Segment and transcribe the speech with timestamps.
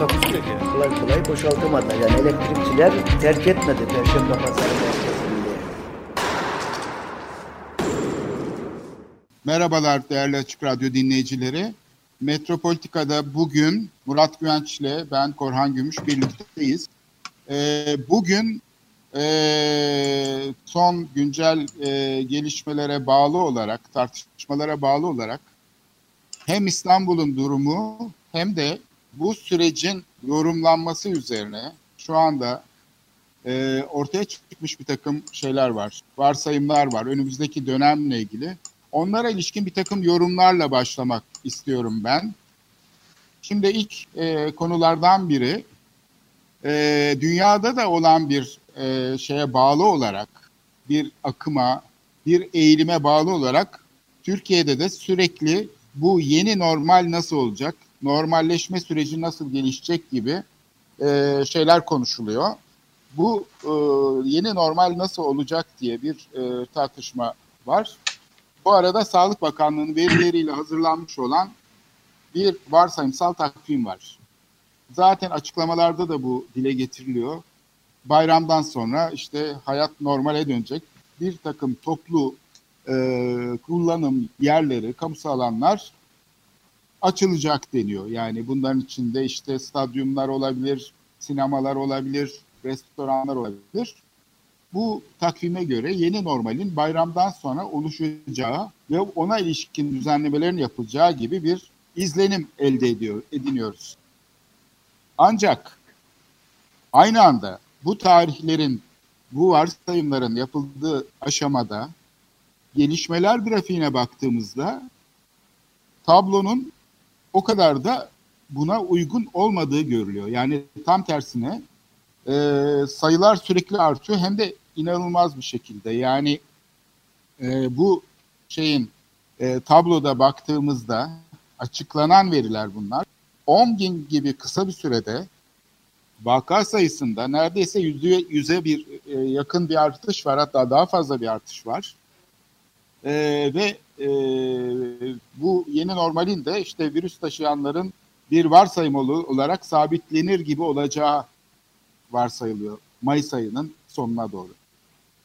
[0.00, 0.50] Takusuyor ki.
[0.72, 1.94] Kolay kolay boşaltamadı.
[1.94, 4.68] Yani elektrikçiler terk etmedi Perşembe Pazarı.
[9.44, 11.74] Merhabalar değerli Açık Radyo dinleyicileri.
[12.20, 16.86] Metropolitika'da bugün Murat Güvenç ile ben Korhan Gümüş birlikteyiz.
[17.50, 18.62] Ee, bugün
[19.14, 19.22] e,
[20.64, 25.40] son güncel e, gelişmelere bağlı olarak, tartışmalara bağlı olarak
[26.46, 28.78] hem İstanbul'un durumu hem de
[29.12, 32.62] bu sürecin yorumlanması üzerine şu anda
[33.46, 38.56] e, ortaya çıkmış bir takım şeyler var, varsayımlar var önümüzdeki dönemle ilgili.
[38.92, 42.34] Onlara ilişkin bir takım yorumlarla başlamak istiyorum ben.
[43.42, 45.64] Şimdi ilk e, konulardan biri
[46.64, 50.28] e, dünyada da olan bir e, şeye bağlı olarak
[50.88, 51.82] bir akıma,
[52.26, 53.84] bir eğilime bağlı olarak
[54.22, 60.42] Türkiye'de de sürekli bu yeni normal nasıl olacak, normalleşme süreci nasıl gelişecek gibi
[61.00, 62.48] e, şeyler konuşuluyor.
[63.16, 63.72] Bu e,
[64.28, 67.34] yeni normal nasıl olacak diye bir e, tartışma
[67.66, 67.96] var.
[68.64, 71.50] Bu arada Sağlık Bakanlığı'nın verileriyle hazırlanmış olan
[72.34, 74.18] bir varsayımsal takvim var.
[74.92, 77.42] Zaten açıklamalarda da bu dile getiriliyor.
[78.04, 80.82] Bayramdan sonra işte hayat normale dönecek.
[81.20, 82.34] Bir takım toplu
[82.88, 82.94] e,
[83.66, 85.92] kullanım yerleri, kamusal alanlar
[87.02, 88.06] açılacak deniyor.
[88.06, 92.32] Yani bunların içinde işte stadyumlar olabilir, sinemalar olabilir,
[92.64, 93.94] restoranlar olabilir.
[94.72, 101.70] Bu takvime göre yeni normalin bayramdan sonra oluşacağı ve ona ilişkin düzenlemelerin yapılacağı gibi bir
[101.96, 103.96] izlenim elde ediyor, ediniyoruz.
[105.18, 105.78] Ancak
[106.92, 108.82] aynı anda bu tarihlerin,
[109.32, 111.90] bu varsayımların yapıldığı aşamada
[112.76, 114.90] gelişmeler grafiğine baktığımızda
[116.06, 116.72] tablonun
[117.32, 118.08] o kadar da
[118.50, 120.26] buna uygun olmadığı görülüyor.
[120.26, 121.62] Yani tam tersine
[122.26, 122.32] e,
[122.88, 125.90] sayılar sürekli artıyor hem de inanılmaz bir şekilde.
[125.90, 126.40] Yani
[127.42, 128.02] e, bu
[128.48, 128.90] şeyin
[129.40, 131.10] e, tabloda baktığımızda
[131.58, 133.04] açıklanan veriler bunlar.
[133.46, 135.26] 10 gün gibi kısa bir sürede
[136.22, 141.26] vaka sayısında neredeyse yüzde yüze bir e, yakın bir artış var hatta daha fazla bir
[141.26, 141.94] artış var.
[143.04, 143.12] E,
[143.54, 144.08] ve e,
[145.36, 147.92] bu yeni normalin de işte virüs taşıyanların
[148.30, 151.24] bir varsayım olarak sabitlenir gibi olacağı
[152.10, 154.48] varsayılıyor Mayıs ayının sonuna doğru.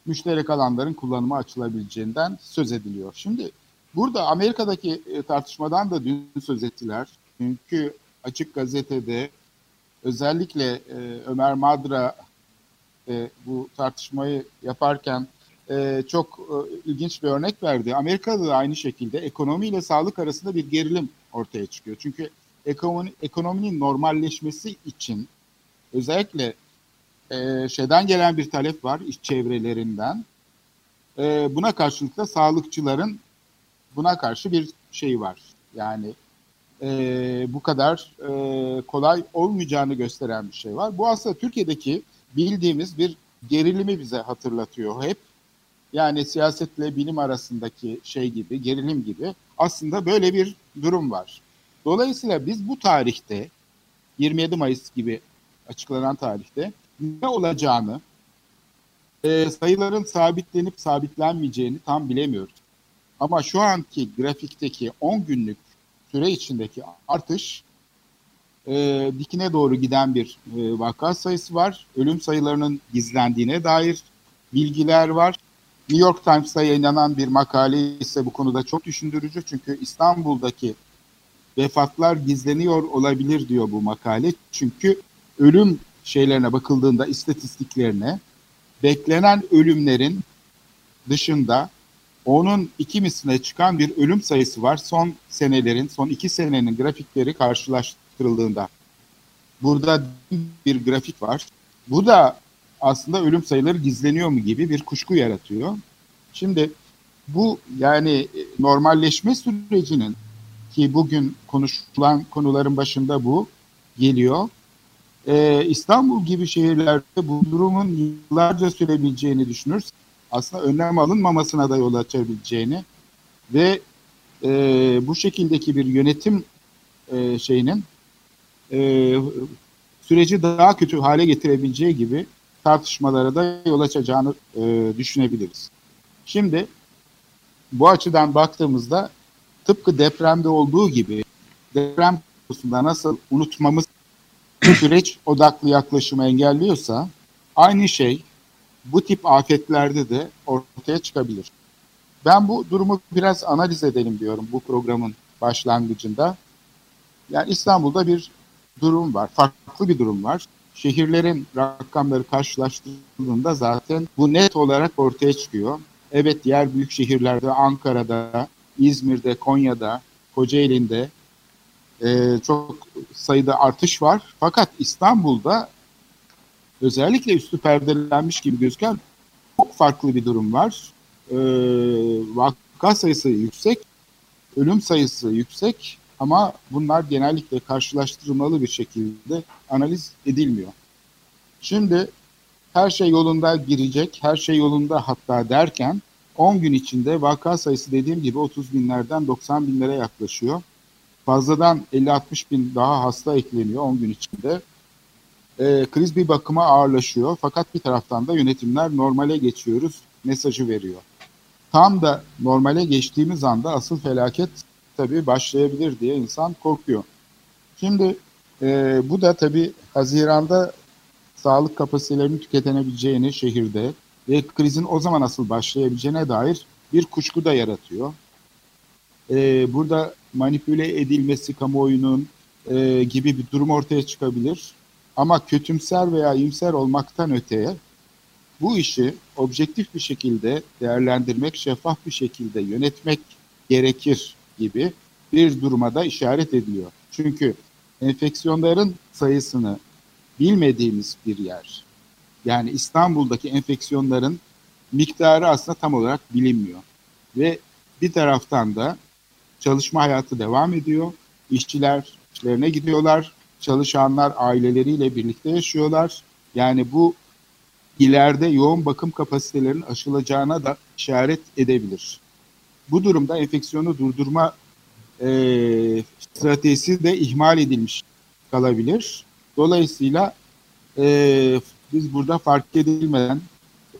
[0.05, 3.13] Müşterek alanların kullanıma açılabileceğinden söz ediliyor.
[3.15, 3.51] Şimdi
[3.95, 7.07] burada Amerika'daki e, tartışmadan da dün söz ettiler.
[7.37, 7.93] Çünkü
[8.23, 9.29] Açık Gazete'de
[10.03, 12.15] özellikle e, Ömer Madra
[13.07, 15.27] e, bu tartışmayı yaparken
[15.69, 17.95] e, çok e, ilginç bir örnek verdi.
[17.95, 21.97] Amerika'da da aynı şekilde ekonomi ile sağlık arasında bir gerilim ortaya çıkıyor.
[21.99, 22.29] Çünkü
[22.65, 25.27] ekonomi, ekonominin normalleşmesi için
[25.93, 26.53] özellikle
[27.31, 30.25] e, şeyden gelen bir talep var iş çevrelerinden.
[31.17, 33.19] E, buna karşılık da sağlıkçıların
[33.95, 35.41] buna karşı bir şey var.
[35.75, 36.13] Yani
[36.81, 36.87] e,
[37.49, 40.97] bu kadar e, kolay olmayacağını gösteren bir şey var.
[40.97, 42.01] Bu aslında Türkiye'deki
[42.35, 43.17] bildiğimiz bir
[43.49, 45.17] gerilimi bize hatırlatıyor hep.
[45.95, 51.41] Yani siyasetle bilim arasındaki şey gibi, gerilim gibi aslında böyle bir durum var.
[51.85, 53.49] Dolayısıyla biz bu tarihte
[54.19, 55.21] 27 Mayıs gibi
[55.69, 58.01] açıklanan tarihte ne olacağını,
[59.23, 62.55] e, sayıların sabitlenip sabitlenmeyeceğini tam bilemiyoruz.
[63.19, 65.57] Ama şu anki grafikteki 10 günlük
[66.11, 67.63] süre içindeki artış
[68.67, 71.85] e, dikine doğru giden bir e, vaka sayısı var.
[71.97, 74.03] Ölüm sayılarının gizlendiğine dair
[74.53, 75.35] bilgiler var.
[75.89, 79.43] New York Times'ta yayınlanan bir makale ise bu konuda çok düşündürücü.
[79.43, 80.75] Çünkü İstanbul'daki
[81.57, 84.33] vefatlar gizleniyor olabilir diyor bu makale.
[84.51, 85.01] Çünkü
[85.39, 88.19] ölüm şeylerine bakıldığında istatistiklerine
[88.83, 90.19] beklenen ölümlerin
[91.09, 91.69] dışında
[92.25, 94.77] onun iki misline çıkan bir ölüm sayısı var.
[94.77, 98.67] Son senelerin, son iki senenin grafikleri karşılaştırıldığında.
[99.61, 100.03] Burada
[100.65, 101.45] bir grafik var.
[101.87, 102.39] Bu da
[102.85, 105.77] aslında ölüm sayıları gizleniyor mu gibi bir kuşku yaratıyor.
[106.33, 106.71] Şimdi
[107.27, 108.27] bu yani
[108.59, 110.15] normalleşme sürecinin
[110.73, 113.47] ki bugün konuşulan konuların başında bu
[113.99, 114.49] geliyor.
[115.27, 119.91] Ee, İstanbul gibi şehirlerde bu durumun yıllarca sürebileceğini düşünürüz.
[120.31, 122.83] Aslında önlem alınmamasına da yol açabileceğini
[123.53, 123.79] ve
[124.43, 124.49] e,
[125.07, 126.43] bu şekildeki bir yönetim
[127.11, 127.83] e, şeyinin
[128.71, 128.79] e,
[130.01, 132.25] süreci daha kötü hale getirebileceği gibi
[132.65, 135.69] tartışmalara da yol açacağını e, düşünebiliriz.
[136.25, 136.67] Şimdi
[137.71, 139.09] bu açıdan baktığımızda
[139.65, 141.23] tıpkı depremde olduğu gibi
[141.75, 143.85] deprem konusunda nasıl unutmamız
[144.63, 147.09] süreç odaklı yaklaşımı engelliyorsa
[147.55, 148.23] aynı şey
[148.85, 151.51] bu tip afetlerde de ortaya çıkabilir.
[152.25, 156.37] Ben bu durumu biraz analiz edelim diyorum bu programın başlangıcında.
[157.29, 158.31] Yani İstanbul'da bir
[158.81, 160.45] durum var, farklı bir durum var.
[160.75, 165.79] Şehirlerin rakamları karşılaştırıldığında zaten bu net olarak ortaya çıkıyor.
[166.11, 168.47] Evet diğer büyük şehirlerde, Ankara'da,
[168.79, 170.01] İzmir'de, Konya'da,
[170.35, 171.09] Kocaeli'nde
[172.01, 172.77] e, çok
[173.13, 174.21] sayıda artış var.
[174.39, 175.69] Fakat İstanbul'da
[176.81, 178.99] özellikle üstü perdelenmiş gibi gözüken
[179.57, 180.93] çok farklı bir durum var.
[181.31, 181.37] E,
[182.35, 183.79] vaka sayısı yüksek,
[184.57, 190.71] ölüm sayısı yüksek ama bunlar genellikle karşılaştırılmalı bir şekilde analiz edilmiyor.
[191.61, 192.09] Şimdi
[192.73, 196.01] her şey yolunda girecek, her şey yolunda hatta derken
[196.37, 200.61] 10 gün içinde vaka sayısı dediğim gibi 30 binlerden 90 binlere yaklaşıyor.
[201.25, 204.61] Fazladan 50-60 bin daha hasta ekleniyor 10 gün içinde.
[205.59, 211.01] E, kriz bir bakıma ağırlaşıyor fakat bir taraftan da yönetimler normale geçiyoruz mesajı veriyor.
[211.71, 214.49] Tam da normale geçtiğimiz anda asıl felaket
[214.97, 217.03] tabii başlayabilir diye insan korkuyor.
[217.77, 218.17] Şimdi
[218.61, 220.73] e, bu da tabii Haziran'da
[221.35, 223.91] sağlık kapasitelerinin tüketebileceğini şehirde
[224.29, 228.13] ve krizin o zaman nasıl başlayabileceğine dair bir kuşku da yaratıyor.
[229.29, 232.27] E, burada manipüle edilmesi kamuoyunun
[232.67, 234.71] e, gibi bir durum ortaya çıkabilir.
[235.17, 237.75] Ama kötümser veya iyimser olmaktan öteye
[238.61, 243.19] bu işi objektif bir şekilde değerlendirmek, şeffaf bir şekilde yönetmek
[243.69, 244.93] gerekir gibi
[245.33, 246.91] bir duruma da işaret ediliyor.
[247.11, 247.53] Çünkü
[248.01, 249.79] enfeksiyonların sayısını
[250.39, 251.83] bilmediğimiz bir yer.
[252.45, 254.39] Yani İstanbul'daki enfeksiyonların
[254.91, 256.79] miktarı aslında tam olarak bilinmiyor.
[257.37, 257.59] Ve
[258.01, 258.97] bir taraftan da
[259.59, 261.13] çalışma hayatı devam ediyor.
[261.51, 263.31] İşçiler işlerine gidiyorlar.
[263.59, 266.23] Çalışanlar aileleriyle birlikte yaşıyorlar.
[266.55, 267.15] Yani bu
[267.99, 272.19] ileride yoğun bakım kapasitelerinin aşılacağına da işaret edebilir.
[272.91, 274.55] Bu durumda enfeksiyonu durdurma
[275.21, 275.27] e,
[276.19, 278.03] stratejisi de ihmal edilmiş
[278.51, 279.25] kalabilir.
[279.57, 280.35] Dolayısıyla
[280.97, 281.61] e,
[281.93, 283.41] biz burada fark edilmeden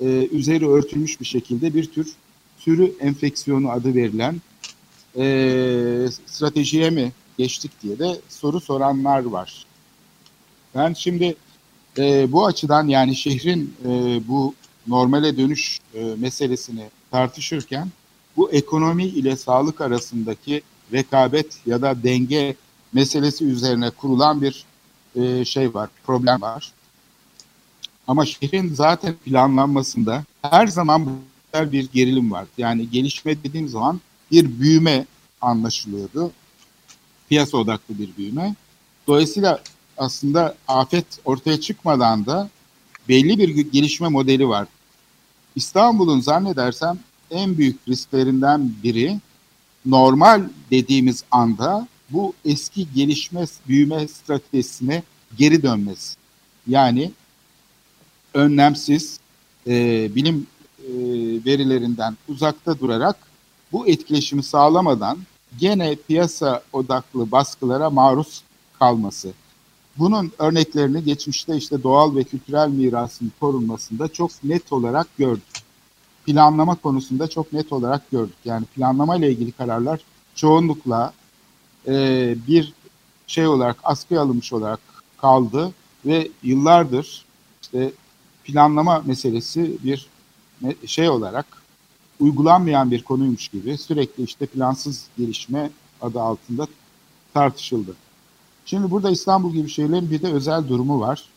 [0.01, 2.13] e, üzeri örtülmüş bir şekilde bir tür
[2.57, 4.41] sürü enfeksiyonu adı verilen
[5.17, 5.23] e,
[6.25, 9.65] stratejiye mi geçtik diye de soru soranlar var.
[10.75, 11.35] Ben şimdi
[11.97, 13.87] e, bu açıdan yani şehrin e,
[14.27, 14.53] bu
[14.87, 17.89] normale dönüş e, meselesini tartışırken
[18.37, 20.61] bu ekonomi ile sağlık arasındaki
[20.93, 22.55] rekabet ya da denge
[22.93, 24.65] meselesi üzerine kurulan bir
[25.15, 26.71] e, şey var, problem var.
[28.07, 31.09] Ama şehrin zaten planlanmasında her zaman
[31.53, 32.45] bir gerilim var.
[32.57, 34.01] Yani gelişme dediğim zaman
[34.31, 35.05] bir büyüme
[35.41, 36.31] anlaşılıyordu.
[37.29, 38.55] Piyasa odaklı bir büyüme.
[39.07, 39.61] Dolayısıyla
[39.97, 42.49] aslında afet ortaya çıkmadan da
[43.09, 44.67] belli bir gelişme modeli var.
[45.55, 46.99] İstanbul'un zannedersem
[47.31, 49.19] en büyük risklerinden biri
[49.85, 55.03] normal dediğimiz anda bu eski gelişme büyüme stratejisine
[55.37, 56.15] geri dönmesi.
[56.67, 57.11] Yani
[58.33, 59.19] önlemsiz
[59.67, 59.71] e,
[60.15, 60.47] bilim
[60.79, 60.93] e,
[61.45, 63.17] verilerinden uzakta durarak
[63.71, 65.17] bu etkileşimi sağlamadan
[65.59, 68.43] gene piyasa odaklı baskılara maruz
[68.79, 69.33] kalması.
[69.97, 75.64] Bunun örneklerini geçmişte işte doğal ve kültürel mirasın korunmasında çok net olarak gördük.
[76.25, 78.35] Planlama konusunda çok net olarak gördük.
[78.45, 80.01] Yani planlama ile ilgili kararlar
[80.35, 81.13] çoğunlukla
[81.87, 82.73] e, bir
[83.27, 84.79] şey olarak askıya alınmış olarak
[85.17, 85.73] kaldı
[86.05, 87.25] ve yıllardır
[87.61, 87.91] işte
[88.43, 90.07] planlama meselesi bir
[90.85, 91.45] şey olarak
[92.19, 95.69] uygulanmayan bir konuymuş gibi sürekli işte plansız gelişme
[96.01, 96.67] adı altında
[97.33, 97.95] tartışıldı.
[98.65, 101.29] Şimdi burada İstanbul gibi şehirlerin bir de özel durumu var.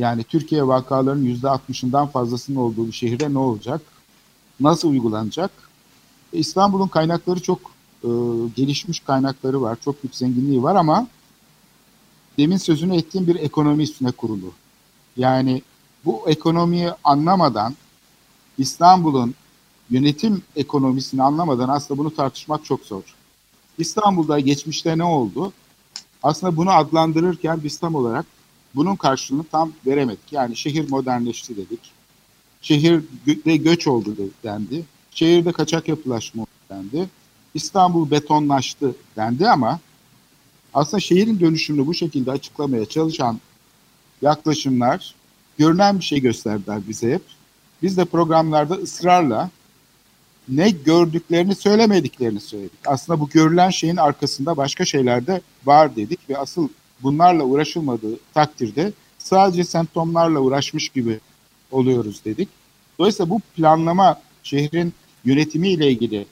[0.00, 3.80] Yani Türkiye vakalarının yüzde 60'ından fazlasının olduğu bir şehirde ne olacak?
[4.60, 5.50] Nasıl uygulanacak?
[6.32, 7.60] E, İstanbul'un kaynakları çok
[8.04, 8.08] e,
[8.56, 9.78] gelişmiş kaynakları var.
[9.84, 11.06] Çok büyük zenginliği var ama
[12.38, 14.52] demin sözünü ettiğim bir ekonomi üstüne kurulu.
[15.16, 15.62] Yani
[16.04, 17.74] bu ekonomiyi anlamadan
[18.58, 19.34] İstanbul'un
[19.90, 23.02] yönetim ekonomisini anlamadan aslında bunu tartışmak çok zor.
[23.78, 25.52] İstanbul'da geçmişte ne oldu?
[26.22, 28.26] Aslında bunu adlandırırken biz tam olarak
[28.74, 30.32] bunun karşılığını tam veremedik.
[30.32, 31.80] Yani şehir modernleşti dedik.
[32.62, 34.84] Şehirde göç oldu dendi.
[35.10, 37.08] Şehirde kaçak yapılaşma dendi.
[37.54, 39.80] İstanbul betonlaştı dendi ama
[40.74, 43.40] aslında şehrin dönüşümünü bu şekilde açıklamaya çalışan
[44.22, 45.14] yaklaşımlar
[45.58, 47.22] görünen bir şey gösterdiler bize hep.
[47.82, 49.50] Biz de programlarda ısrarla
[50.48, 52.78] ne gördüklerini söylemediklerini söyledik.
[52.86, 56.68] Aslında bu görülen şeyin arkasında başka şeyler de var dedik ve asıl
[57.02, 61.20] bunlarla uğraşılmadığı takdirde sadece semptomlarla uğraşmış gibi
[61.70, 62.48] oluyoruz dedik.
[62.98, 64.92] Dolayısıyla bu planlama şehrin
[65.24, 66.26] yönetimi ile ilgili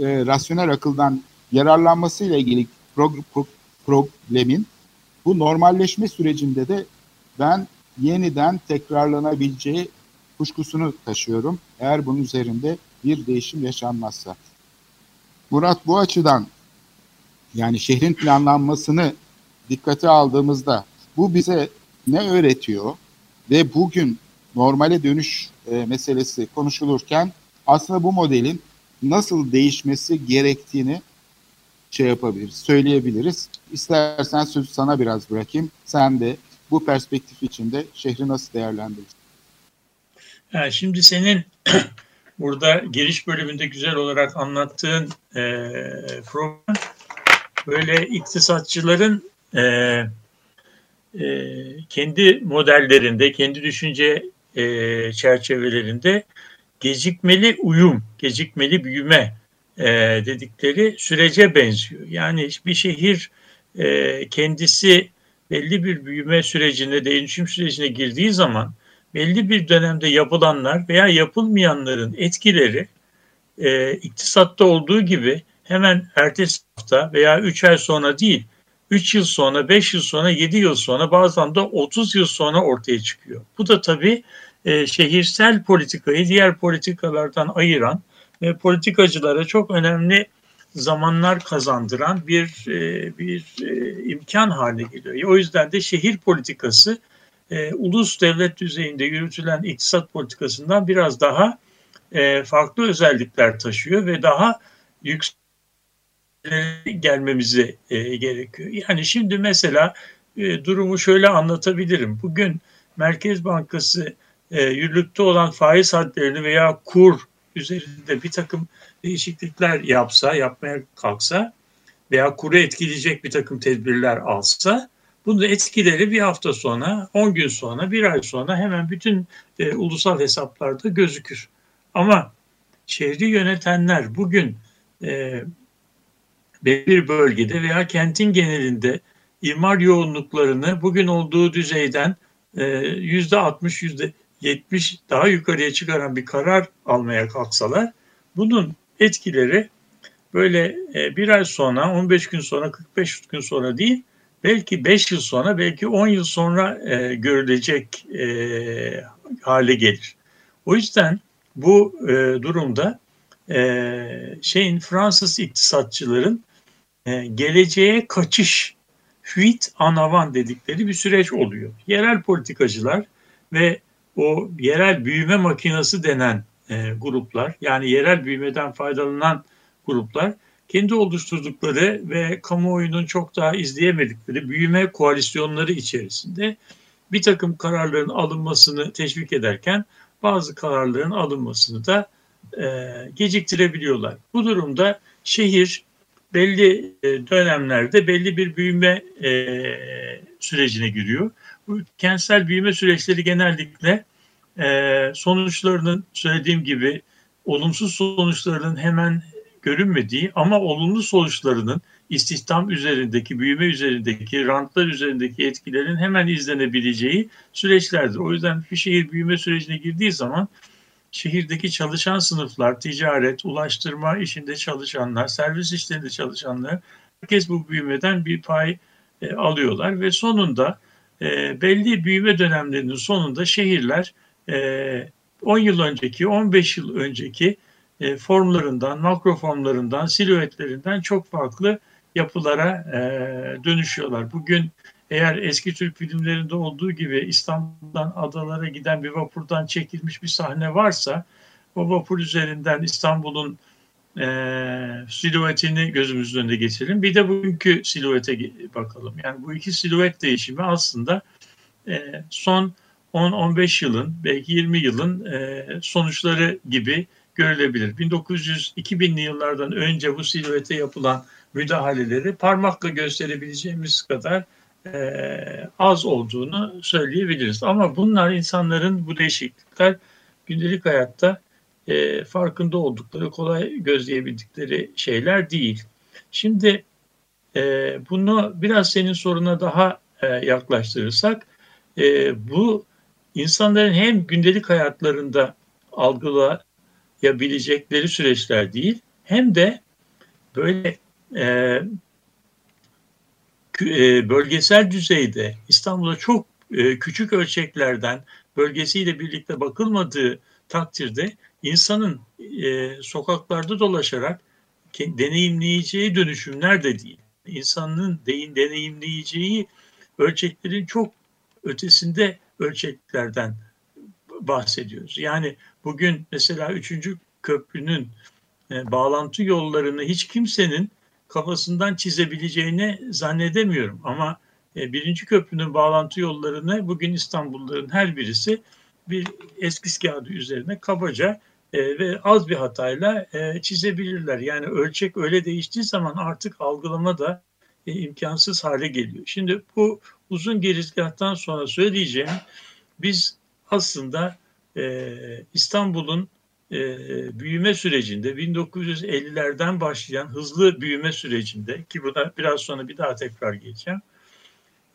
[0.00, 3.46] e, rasyonel akıldan yararlanması ile ilgili pro, pro,
[3.86, 4.66] problemin
[5.24, 6.84] bu normalleşme sürecinde de
[7.38, 7.68] ben
[8.00, 9.88] yeniden tekrarlanabileceği
[10.38, 11.58] kuşkusunu taşıyorum.
[11.80, 14.36] Eğer bunun üzerinde bir değişim yaşanmazsa.
[15.50, 16.46] Murat bu açıdan
[17.54, 19.12] yani şehrin planlanmasını
[19.70, 20.84] dikkate aldığımızda
[21.16, 21.68] bu bize
[22.06, 22.96] ne öğretiyor
[23.50, 24.18] ve bugün
[24.54, 27.32] normale dönüş e, meselesi konuşulurken
[27.66, 28.62] aslında bu modelin
[29.02, 31.02] nasıl değişmesi gerektiğini
[31.90, 33.48] şey yapabiliriz, söyleyebiliriz.
[33.72, 35.70] İstersen sözü sana biraz bırakayım.
[35.84, 36.36] Sen de
[36.70, 39.16] bu perspektif içinde şehri nasıl değerlendirirsin?
[40.52, 41.44] Yani şimdi senin
[42.38, 45.42] burada giriş bölümünde güzel olarak anlattığın e,
[46.26, 46.76] program
[47.66, 49.62] böyle iktisatçıların e,
[51.20, 51.26] e,
[51.88, 54.22] kendi modellerinde, kendi düşünce
[54.56, 56.22] e, çerçevelerinde
[56.80, 59.34] gecikmeli uyum, gecikmeli büyüme
[59.78, 59.86] e,
[60.26, 62.06] dedikleri sürece benziyor.
[62.08, 63.30] Yani bir şehir
[63.78, 65.08] e, kendisi
[65.50, 68.74] belli bir büyüme sürecine, değişim sürecine girdiği zaman
[69.14, 72.88] belli bir dönemde yapılanlar veya yapılmayanların etkileri
[73.58, 78.44] e, iktisatta olduğu gibi hemen ertesi hafta veya 3 ay sonra değil,
[78.90, 83.00] 3 yıl sonra, 5 yıl sonra, 7 yıl sonra bazen de 30 yıl sonra ortaya
[83.00, 83.40] çıkıyor.
[83.58, 84.22] Bu da tabii
[84.64, 88.02] e, şehirsel politikayı diğer politikalardan ayıran
[88.42, 90.26] ve politikacılara çok önemli
[90.74, 95.30] zamanlar kazandıran bir e, bir e, imkan haline geliyor.
[95.30, 96.98] O yüzden de şehir politikası
[97.50, 101.58] e, ulus devlet düzeyinde yürütülen iktisat politikasından biraz daha
[102.12, 104.60] e, farklı özellikler taşıyor ve daha
[105.02, 105.45] yüksek
[107.00, 108.70] gelmemizi e, gerekiyor.
[108.88, 109.94] Yani şimdi mesela
[110.36, 112.18] e, durumu şöyle anlatabilirim.
[112.22, 112.60] Bugün
[112.96, 114.14] Merkez Bankası
[114.50, 117.20] e, yürürlükte olan faiz hadlerini veya kur
[117.56, 118.68] üzerinde bir takım
[119.04, 121.52] değişiklikler yapsa, yapmaya kalksa
[122.10, 124.90] veya kuru etkileyecek bir takım tedbirler alsa
[125.26, 129.26] bunun etkileri bir hafta sonra, 10 gün sonra, bir ay sonra hemen bütün
[129.58, 131.48] e, ulusal hesaplarda gözükür.
[131.94, 132.32] Ama
[132.86, 134.56] şehri yönetenler bugün
[135.04, 135.42] e,
[136.64, 139.00] bir bölgede veya kentin genelinde
[139.42, 142.16] imar yoğunluklarını bugün olduğu düzeyden
[142.56, 147.92] e, yüzde 60, yüzde 70 daha yukarıya çıkaran bir karar almaya kalksalar
[148.36, 149.68] bunun etkileri
[150.34, 154.02] böyle e, bir ay sonra, 15 gün sonra, 45 gün sonra değil,
[154.44, 158.06] belki 5 yıl sonra, belki 10 yıl sonra e, görülecek
[159.42, 160.14] hale gelir.
[160.66, 161.20] O yüzden
[161.56, 161.98] bu
[162.42, 162.98] durumda
[164.42, 166.44] şeyin Fransız iktisatçıların
[167.06, 168.74] e, geleceğe kaçış,
[169.22, 171.72] fuit en avant dedikleri bir süreç oluyor.
[171.86, 173.04] Yerel politikacılar
[173.52, 173.80] ve
[174.16, 179.44] o yerel büyüme makinası denen e, gruplar yani yerel büyümeden faydalanan
[179.86, 180.34] gruplar
[180.68, 186.56] kendi oluşturdukları ve kamuoyunun çok daha izleyemedikleri büyüme koalisyonları içerisinde
[187.12, 189.84] bir takım kararların alınmasını teşvik ederken
[190.22, 192.08] bazı kararların alınmasını da
[192.58, 194.16] e, geciktirebiliyorlar.
[194.34, 195.84] Bu durumda şehir
[196.34, 199.30] belli e, dönemlerde belli bir büyüme e,
[200.40, 201.30] sürecine giriyor.
[201.68, 204.04] Bu kentsel büyüme süreçleri genellikle
[204.58, 207.02] e, sonuçlarının söylediğim gibi
[207.44, 209.22] olumsuz sonuçlarının hemen
[209.62, 211.80] görünmediği ama olumlu sonuçlarının
[212.10, 218.18] istihdam üzerindeki, büyüme üzerindeki, rantlar üzerindeki etkilerin hemen izlenebileceği süreçlerdir.
[218.18, 220.48] O yüzden bir şehir büyüme sürecine girdiği zaman
[221.10, 226.80] şehirdeki çalışan sınıflar, ticaret, ulaştırma işinde çalışanlar, servis işlerinde çalışanlar
[227.20, 228.78] herkes bu büyümeden bir pay
[229.22, 230.78] e, alıyorlar ve sonunda
[231.22, 234.14] e, belli büyüme dönemlerinin sonunda şehirler
[234.48, 235.08] e,
[235.42, 237.56] 10 yıl önceki, 15 yıl önceki
[238.00, 241.78] e, formlarından, makro formlarından, silüetlerinden çok farklı
[242.14, 244.32] yapılara e, dönüşüyorlar.
[244.32, 244.70] Bugün
[245.10, 251.24] eğer eski Türk filmlerinde olduğu gibi İstanbul'dan adalara giden bir vapurdan çekilmiş bir sahne varsa
[251.74, 253.58] o vapur üzerinden İstanbul'un
[254.18, 254.26] e,
[255.08, 257.02] silüetini gözümüzün önünde geçirelim.
[257.02, 258.38] Bir de bugünkü silüete
[258.74, 259.14] bakalım.
[259.24, 261.22] Yani bu iki silüet değişimi aslında
[261.88, 262.72] e, son
[263.14, 267.96] 10-15 yılın belki 20 yılın e, sonuçları gibi görülebilir.
[267.96, 274.44] 1900-2000'li yıllardan önce bu silüete yapılan müdahaleleri parmakla gösterebileceğimiz kadar
[274.94, 277.62] e, az olduğunu söyleyebiliriz.
[277.62, 279.96] Ama bunlar insanların bu değişiklikler
[280.46, 281.40] gündelik hayatta
[281.86, 285.82] e, farkında oldukları, kolay gözleyebildikleri şeyler değil.
[286.30, 286.84] Şimdi
[287.56, 287.60] e,
[288.10, 291.46] bunu biraz senin soruna daha e, yaklaştırırsak,
[291.98, 292.84] e, bu
[293.34, 295.54] insanların hem gündelik hayatlarında
[295.92, 299.80] algılayabilecekleri süreçler değil, hem de
[300.56, 300.96] böyle
[301.36, 301.82] e,
[304.28, 308.24] bölgesel düzeyde İstanbul'a çok e, küçük ölçeklerden
[308.56, 312.20] bölgesiyle birlikte bakılmadığı takdirde insanın
[312.62, 314.40] e, sokaklarda dolaşarak
[314.98, 317.18] deneyimleyeceği dönüşümler de değil.
[317.46, 319.66] İnsanın deyin deneyimleyeceği
[320.18, 321.14] ölçeklerin çok
[321.64, 323.56] ötesinde ölçeklerden
[324.40, 325.18] bahsediyoruz.
[325.18, 328.08] Yani bugün mesela üçüncü köprünün
[328.70, 330.90] e, bağlantı yollarını hiç kimsenin
[331.36, 334.00] kafasından çizebileceğini zannedemiyorum.
[334.04, 334.38] Ama
[334.76, 338.62] e, birinci köprünün bağlantı yollarını bugün İstanbulluların her birisi
[339.08, 339.26] bir
[339.56, 341.40] eskiz kağıdı üzerine kabaca
[341.72, 344.38] e, ve az bir hatayla e, çizebilirler.
[344.38, 347.42] Yani ölçek öyle değiştiği zaman artık algılama da
[347.86, 349.24] e, imkansız hale geliyor.
[349.26, 350.00] Şimdi bu
[350.30, 352.30] uzun girizgahtan sonra söyleyeceğim
[352.98, 353.38] biz
[353.70, 354.36] aslında
[354.76, 355.12] e,
[355.54, 356.28] İstanbul'un
[356.72, 356.78] e,
[357.40, 364.00] büyüme sürecinde 1950'lerden başlayan hızlı büyüme sürecinde ki buna biraz sonra bir daha tekrar geleceğim.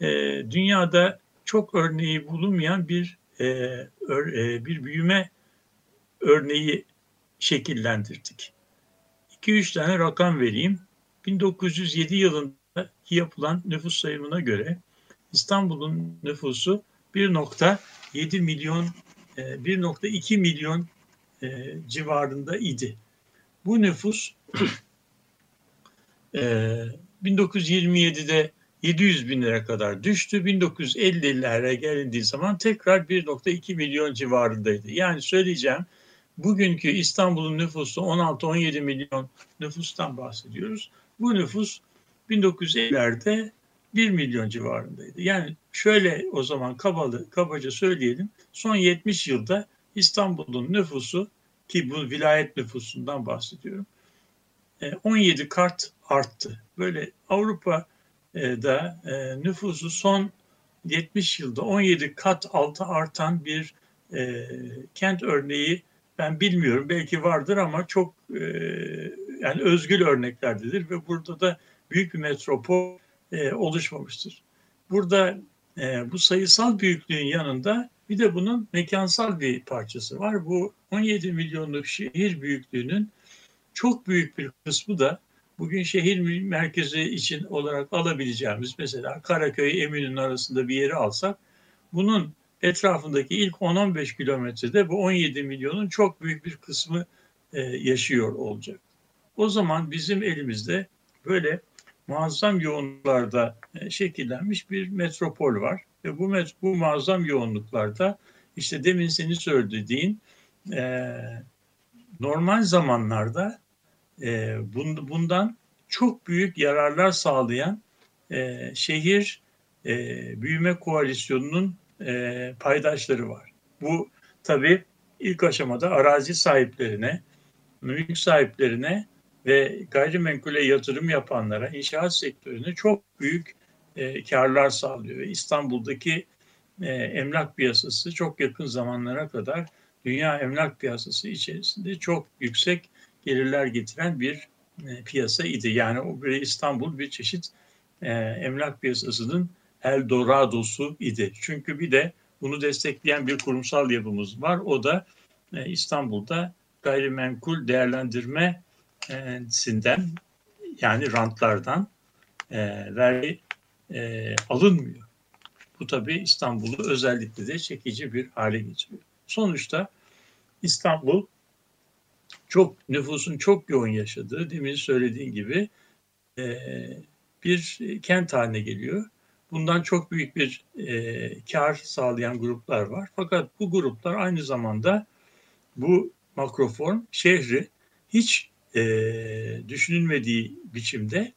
[0.01, 0.07] E,
[0.51, 3.45] dünyada çok örneği bulunmayan bir e,
[4.07, 5.29] ör, e, bir büyüme
[6.19, 6.85] örneği
[7.39, 8.53] şekillendirdik.
[9.41, 10.79] 2-3 tane rakam vereyim.
[11.25, 14.77] 1907 yılında yapılan nüfus sayımına göre
[15.33, 16.83] İstanbul'un nüfusu
[17.15, 18.87] 1.7 milyon
[19.37, 20.87] 1.2 e, milyon
[21.43, 21.47] e,
[21.87, 22.97] civarında idi.
[23.65, 24.33] Bu nüfus
[26.35, 26.41] e,
[27.23, 28.51] 1927'de
[28.81, 30.37] 700 bin lira kadar düştü.
[30.37, 34.91] 1950'lere gelindiği zaman tekrar 1.2 milyon civarındaydı.
[34.91, 35.85] Yani söyleyeceğim
[36.37, 40.91] bugünkü İstanbul'un nüfusu 16-17 milyon nüfustan bahsediyoruz.
[41.19, 41.79] Bu nüfus
[42.29, 43.51] 1950'lerde
[43.95, 45.21] 1 milyon civarındaydı.
[45.21, 48.29] Yani şöyle o zaman kabalı, kabaca söyleyelim.
[48.53, 51.27] Son 70 yılda İstanbul'un nüfusu
[51.67, 53.85] ki bu vilayet nüfusundan bahsediyorum.
[55.03, 56.63] 17 e, kart arttı.
[56.77, 60.31] Böyle Avrupa'da e, nüfusu son
[60.85, 63.73] 70 yılda 17 kat altı artan bir
[64.13, 64.47] e,
[64.95, 65.83] kent örneği
[66.17, 66.89] ben bilmiyorum.
[66.89, 68.13] Belki vardır ama çok
[69.39, 71.57] yani özgül örneklerdedir ve burada da
[71.91, 72.99] büyük bir metropol
[73.53, 74.43] oluşmamıştır.
[74.89, 75.37] Burada
[76.11, 80.45] bu sayısal büyüklüğün yanında bir de bunun mekansal bir parçası var.
[80.45, 83.09] Bu 17 milyonluk şehir büyüklüğünün
[83.73, 85.19] çok büyük bir kısmı da
[85.59, 91.37] bugün şehir merkezi için olarak alabileceğimiz mesela Karaköy Eminönü arasında bir yeri alsak
[91.93, 97.05] bunun etrafındaki ilk 10-15 kilometrede bu 17 milyonun çok büyük bir kısmı
[97.53, 98.79] e, yaşıyor olacak.
[99.37, 100.87] O zaman bizim elimizde
[101.25, 101.59] böyle
[102.07, 105.81] muazzam yoğunluklarda e, şekillenmiş bir metropol var.
[106.05, 108.17] Ve bu, bu muazzam yoğunluklarda
[108.55, 110.21] işte demin seni söylediğin
[110.73, 111.11] e,
[112.19, 113.61] normal zamanlarda
[114.21, 114.57] e,
[115.09, 117.81] bundan çok büyük yararlar sağlayan
[118.31, 119.41] e, şehir
[119.85, 119.95] e,
[120.41, 123.51] büyüme koalisyonunun e, paydaşları var.
[123.81, 124.09] Bu
[124.43, 124.83] tabii
[125.19, 127.21] ilk aşamada arazi sahiplerine,
[127.81, 129.07] mülk sahiplerine
[129.45, 133.55] ve gayrimenkule yatırım yapanlara, inşaat sektörüne çok büyük
[133.95, 135.19] e, karlar sağlıyor.
[135.19, 136.25] Ve İstanbul'daki
[136.81, 139.65] e, emlak piyasası çok yakın zamanlara kadar
[140.05, 142.89] dünya emlak piyasası içerisinde çok yüksek
[143.25, 144.47] gelirler getiren bir
[144.87, 145.69] e, piyasa idi.
[145.69, 147.49] Yani o bir İstanbul bir çeşit
[148.01, 149.49] e, emlak piyasasının
[149.83, 151.31] Eldorado'su idi.
[151.41, 154.59] Çünkü bir de bunu destekleyen bir kurumsal yapımız var.
[154.65, 155.05] O da
[155.53, 160.09] e, İstanbul'da gayrimenkul değerlendirmesinden
[160.81, 161.87] yani rantlardan
[162.51, 162.57] e,
[162.95, 163.39] vergi
[163.93, 165.07] e, alınmıyor.
[165.79, 169.01] Bu tabii İstanbul'u özellikle de çekici bir hale getiriyor.
[169.27, 169.87] Sonuçta
[170.61, 171.25] İstanbul
[172.47, 175.69] çok nüfusun çok yoğun yaşadığı, demin söylediğin gibi
[176.39, 176.57] e,
[177.43, 179.05] bir kent haline geliyor.
[179.51, 183.09] Bundan çok büyük bir e, kar sağlayan gruplar var.
[183.15, 185.05] Fakat bu gruplar aynı zamanda
[185.75, 187.67] bu makroform şehri
[188.09, 188.83] hiç e,
[189.67, 191.33] düşünülmediği biçimde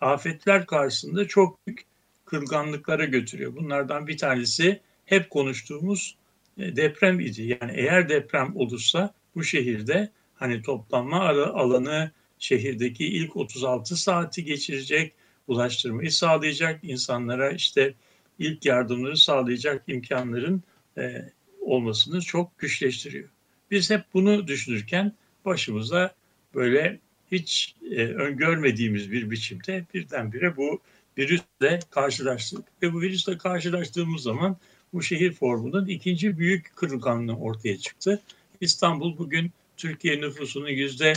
[0.00, 1.87] afetler karşısında çok büyük
[2.28, 3.56] kırılganlıklara götürüyor.
[3.56, 6.16] Bunlardan bir tanesi hep konuştuğumuz
[6.58, 7.42] e, deprem idi.
[7.42, 15.12] Yani eğer deprem olursa bu şehirde hani toplanma alanı şehirdeki ilk 36 saati geçirecek,
[15.48, 17.94] ulaştırmayı sağlayacak, insanlara işte
[18.38, 20.62] ilk yardımları sağlayacak imkanların
[20.98, 23.28] e, olmasını çok güçleştiriyor.
[23.70, 25.12] Biz hep bunu düşünürken
[25.44, 26.14] başımıza
[26.54, 26.98] böyle
[27.32, 30.80] hiç e, öngörmediğimiz bir biçimde birdenbire bu
[31.18, 32.64] virüsle karşılaştık.
[32.82, 34.56] Ve bu virüsle karşılaştığımız zaman
[34.92, 38.22] bu şehir formunun ikinci büyük kırılganlığı ortaya çıktı.
[38.60, 41.12] İstanbul bugün Türkiye nüfusunun yüzde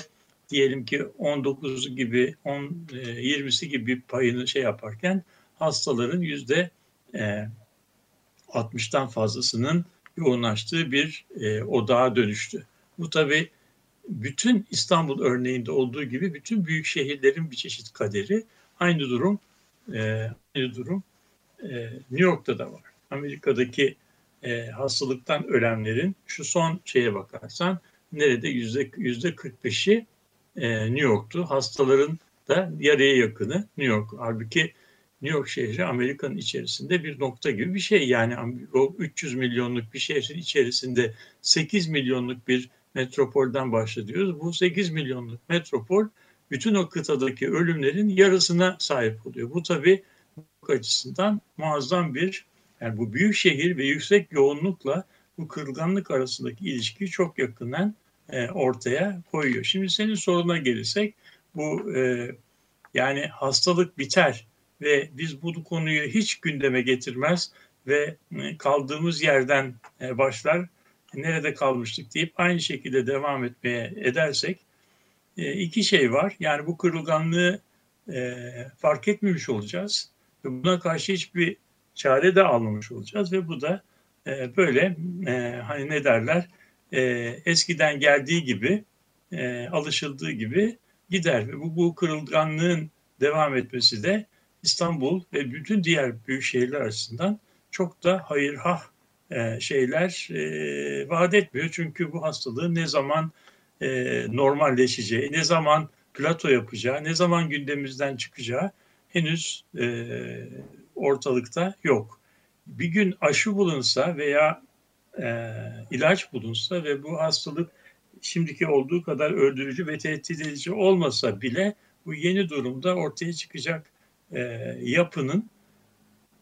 [0.50, 5.24] diyelim ki 19 gibi 10 20'si e, gibi payını şey yaparken
[5.60, 6.70] hastaların yüzde
[8.48, 9.86] 60'tan e, fazlasının
[10.18, 12.66] yoğunlaştığı bir e, odağa dönüştü.
[13.00, 13.50] Bu tabi
[14.10, 18.44] bütün İstanbul örneğinde olduğu gibi bütün büyük şehirlerin bir çeşit kaderi
[18.80, 19.40] aynı durum
[20.56, 21.04] aynı durum
[22.12, 22.82] New York'ta da var.
[23.12, 23.96] Amerika'daki
[24.76, 27.80] hastalıktan ölenlerin şu son şeye bakarsan
[28.12, 30.06] nerede yüzde yüzde 45'i
[30.56, 31.44] e, New York'tu.
[31.44, 34.10] Hastaların da yarıya yakını New York.
[34.18, 34.74] Halbuki
[35.22, 38.08] New York şehri Amerika'nın içerisinde bir nokta gibi bir şey.
[38.08, 38.36] Yani
[38.74, 44.40] o 300 milyonluk bir şehrin içerisinde 8 milyonluk bir metropolden bahsediyoruz.
[44.40, 46.06] Bu 8 milyonluk metropol
[46.52, 49.50] bütün o kıtadaki ölümlerin yarısına sahip oluyor.
[49.50, 50.04] Bu tabii
[50.70, 52.46] açısından muazzam bir
[52.82, 55.04] yani bu büyük şehir ve yüksek yoğunlukla
[55.38, 57.96] bu kırılganlık arasındaki ilişkiyi çok yakından
[58.30, 59.64] e, ortaya koyuyor.
[59.64, 61.16] Şimdi senin soruna gelirsek
[61.56, 62.32] bu e,
[62.94, 64.48] yani hastalık biter
[64.82, 67.52] ve biz bu konuyu hiç gündeme getirmez
[67.88, 70.68] ve e, kaldığımız yerden e, başlar
[71.14, 74.60] nerede kalmıştık deyip aynı şekilde devam etmeye edersek
[75.38, 76.36] e, iki şey var.
[76.40, 77.62] Yani bu kırılganlığı
[78.14, 78.34] e,
[78.78, 80.12] fark etmemiş olacağız
[80.46, 81.58] ve buna karşı hiçbir
[81.96, 83.84] çare de almamış olacağız ve bu da
[84.28, 86.48] e, böyle e, hani ne derler
[86.92, 87.02] e,
[87.46, 88.84] eskiden geldiği gibi
[89.32, 90.78] e, alışıldığı gibi
[91.10, 91.48] gider.
[91.48, 92.92] Ve bu, bu kırılganlığın
[93.22, 94.26] devam etmesi de
[94.64, 97.40] İstanbul ve bütün diğer büyük şehirler açısından
[97.72, 98.82] çok da hayırhah
[99.32, 101.70] e, şeyler e, vaat etmiyor.
[101.72, 103.32] Çünkü bu hastalığın ne zaman
[103.82, 108.72] e, normalleşeceği, ne zaman plato yapacağı, ne zaman gündemimizden çıkacağı
[109.10, 110.06] henüz e,
[110.96, 112.20] ortalıkta yok.
[112.68, 114.62] Bir gün aşı bulunsa veya
[115.22, 115.54] e,
[115.92, 117.72] ilaç bulunsa ve bu hastalık
[118.22, 123.92] şimdiki olduğu kadar öldürücü ve tehdit edici olmasa bile bu yeni durumda ortaya çıkacak
[124.32, 124.40] e,
[124.82, 125.50] yapının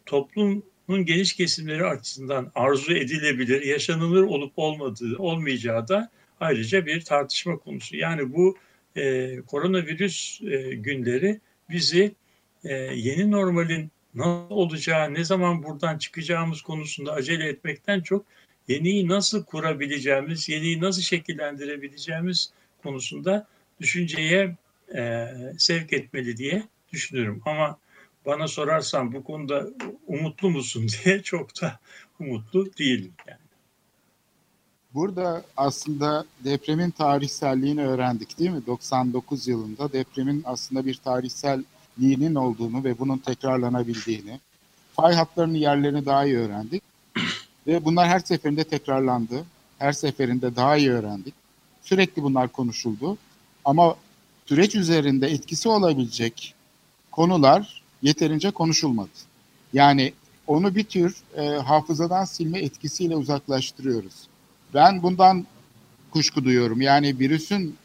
[0.05, 7.97] toplumun geniş kesimleri açısından arzu edilebilir, yaşanılır olup olmadığı, olmayacağı da ayrıca bir tartışma konusu.
[7.97, 8.57] Yani bu
[8.95, 12.15] e, koronavirüs e, günleri bizi
[12.63, 18.25] e, yeni normalin nasıl olacağı, ne zaman buradan çıkacağımız konusunda acele etmekten çok
[18.67, 23.47] yeniyi nasıl kurabileceğimiz, yeniyi nasıl şekillendirebileceğimiz konusunda
[23.81, 24.55] düşünceye
[24.95, 27.41] e, sevk etmeli diye düşünüyorum.
[27.45, 27.77] Ama
[28.25, 29.67] bana sorarsan bu konuda
[30.07, 31.79] umutlu musun diye çok da
[32.19, 33.13] umutlu değilim.
[33.27, 33.48] Yani.
[34.93, 38.65] Burada aslında depremin tarihselliğini öğrendik değil mi?
[38.67, 44.39] 99 yılında depremin aslında bir tarihselliğinin olduğunu ve bunun tekrarlanabildiğini,
[44.93, 46.83] fay hatlarının yerlerini daha iyi öğrendik.
[47.67, 49.45] Ve bunlar her seferinde tekrarlandı.
[49.79, 51.33] Her seferinde daha iyi öğrendik.
[51.81, 53.17] Sürekli bunlar konuşuldu.
[53.65, 53.95] Ama
[54.45, 56.55] süreç üzerinde etkisi olabilecek
[57.11, 59.09] konular yeterince konuşulmadı.
[59.73, 60.13] Yani
[60.47, 64.13] onu bir tür e, hafızadan silme etkisiyle uzaklaştırıyoruz.
[64.73, 65.45] Ben bundan
[66.11, 66.81] kuşku duyuyorum.
[66.81, 67.75] Yani virüsün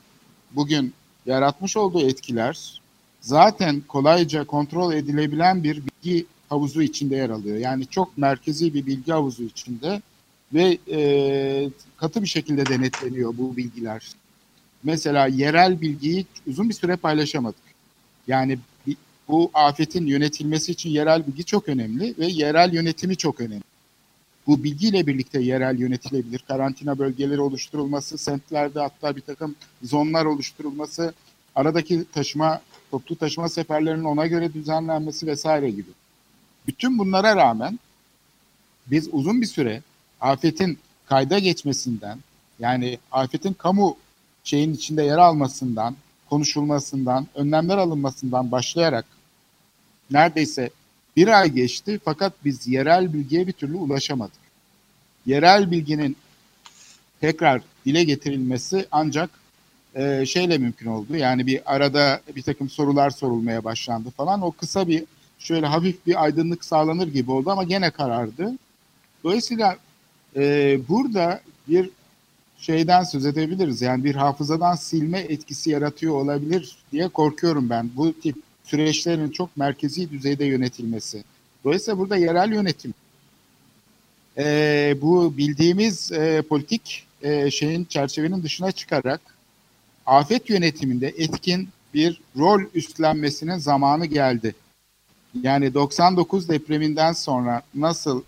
[0.53, 0.95] bugün
[1.27, 2.81] yaratmış olduğu etkiler
[3.21, 7.57] zaten kolayca kontrol edilebilen bir bilgi havuzu içinde yer alıyor.
[7.57, 10.03] Yani çok merkezi bir bilgi havuzu içinde
[10.53, 14.09] ve e, katı bir şekilde denetleniyor bu bilgiler.
[14.83, 17.65] Mesela yerel bilgiyi uzun bir süre paylaşamadık.
[18.27, 18.59] Yani
[19.29, 23.74] bu afetin yönetilmesi için yerel bilgi çok önemli ve yerel yönetimi çok önemli.
[24.47, 26.45] Bu bilgiyle birlikte yerel yönetilebilir.
[26.49, 31.15] Karantina bölgeleri oluşturulması, semtlerde hatta bir takım zonlar oluşturulması,
[31.55, 35.91] aradaki taşıma, toplu taşıma seferlerinin ona göre düzenlenmesi vesaire gibi.
[36.67, 37.79] Bütün bunlara rağmen
[38.87, 39.83] biz uzun bir süre
[40.21, 42.19] afetin kayda geçmesinden
[42.59, 43.97] yani afetin kamu
[44.45, 45.97] şeyin içinde yer almasından,
[46.31, 49.05] konuşulmasından, önlemler alınmasından başlayarak
[50.11, 50.71] neredeyse
[51.17, 54.45] bir ay geçti fakat biz yerel bilgiye bir türlü ulaşamadık.
[55.27, 56.17] Yerel bilginin
[57.21, 59.31] tekrar dile getirilmesi ancak
[59.95, 61.17] e, şeyle mümkün oldu.
[61.17, 64.43] Yani bir arada bir takım sorular sorulmaya başlandı falan.
[64.43, 65.05] O kısa bir
[65.39, 68.53] şöyle hafif bir aydınlık sağlanır gibi oldu ama gene karardı.
[69.25, 69.77] Dolayısıyla
[70.37, 71.91] e, burada bir
[72.59, 73.83] şeyden söz edebiliriz.
[73.83, 77.91] Yani bir hafızadan silme etkisi yaratıyor olabilir diye korkuyorum ben.
[77.97, 81.25] Bu tip süreçlerin çok merkezi düzeyde yönetilmesi.
[81.65, 82.95] Dolayısıyla burada yerel yönetim
[84.39, 89.21] e, bu bildiğimiz e, politik e, şeyin çerçevenin dışına çıkarak
[90.07, 94.55] afet yönetiminde etkin bir rol üstlenmesinin zamanı geldi.
[95.43, 98.23] Yani 99 depreminden sonra nasıl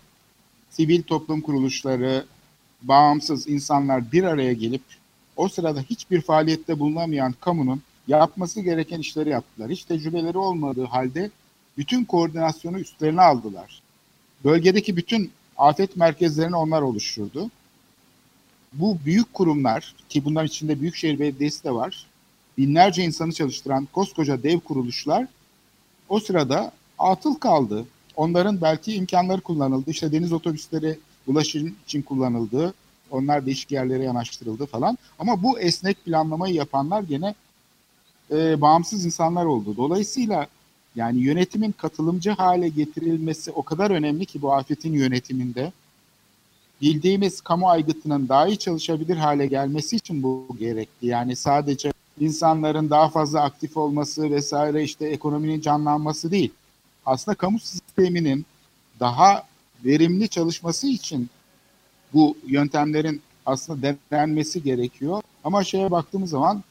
[0.71, 2.25] sivil toplum kuruluşları,
[2.83, 4.83] bağımsız insanlar bir araya gelip
[5.37, 9.71] o sırada hiçbir faaliyette bulunamayan kamunun yapması gereken işleri yaptılar.
[9.71, 11.31] Hiç tecrübeleri olmadığı halde
[11.79, 13.83] bütün koordinasyonu üstlerine aldılar.
[14.45, 17.51] Bölgedeki bütün afet merkezlerini onlar oluşturdu.
[18.73, 22.07] Bu büyük kurumlar ki bunların içinde Büyükşehir Belediyesi de var.
[22.59, 25.27] Binlerce insanı çalıştıran koskoca dev kuruluşlar
[26.09, 27.87] o sırada atıl kaldı.
[28.17, 29.91] Onların belki imkanları kullanıldı.
[29.91, 32.75] İşte deniz otobüsleri ulaşım için kullanıldı.
[33.11, 34.99] Onlar değişik yerlere yanaştırıldı falan.
[35.19, 37.35] Ama bu esnek planlamayı yapanlar gene
[38.31, 39.77] e, bağımsız insanlar oldu.
[39.77, 40.47] Dolayısıyla
[40.97, 45.73] yani yönetimin katılımcı hale getirilmesi o kadar önemli ki bu afetin yönetiminde.
[46.83, 51.07] Bildiğimiz kamu aygıtının daha iyi çalışabilir hale gelmesi için bu gerekli.
[51.07, 56.53] Yani sadece insanların daha fazla aktif olması vesaire işte ekonominin canlanması değil.
[57.07, 58.47] Aslında kamu sisteminin
[59.01, 59.43] daha
[59.85, 61.31] verimli çalışması için
[62.15, 65.23] bu yöntemlerin aslında denenmesi gerekiyor.
[65.45, 66.63] Ama şeye baktığımız zaman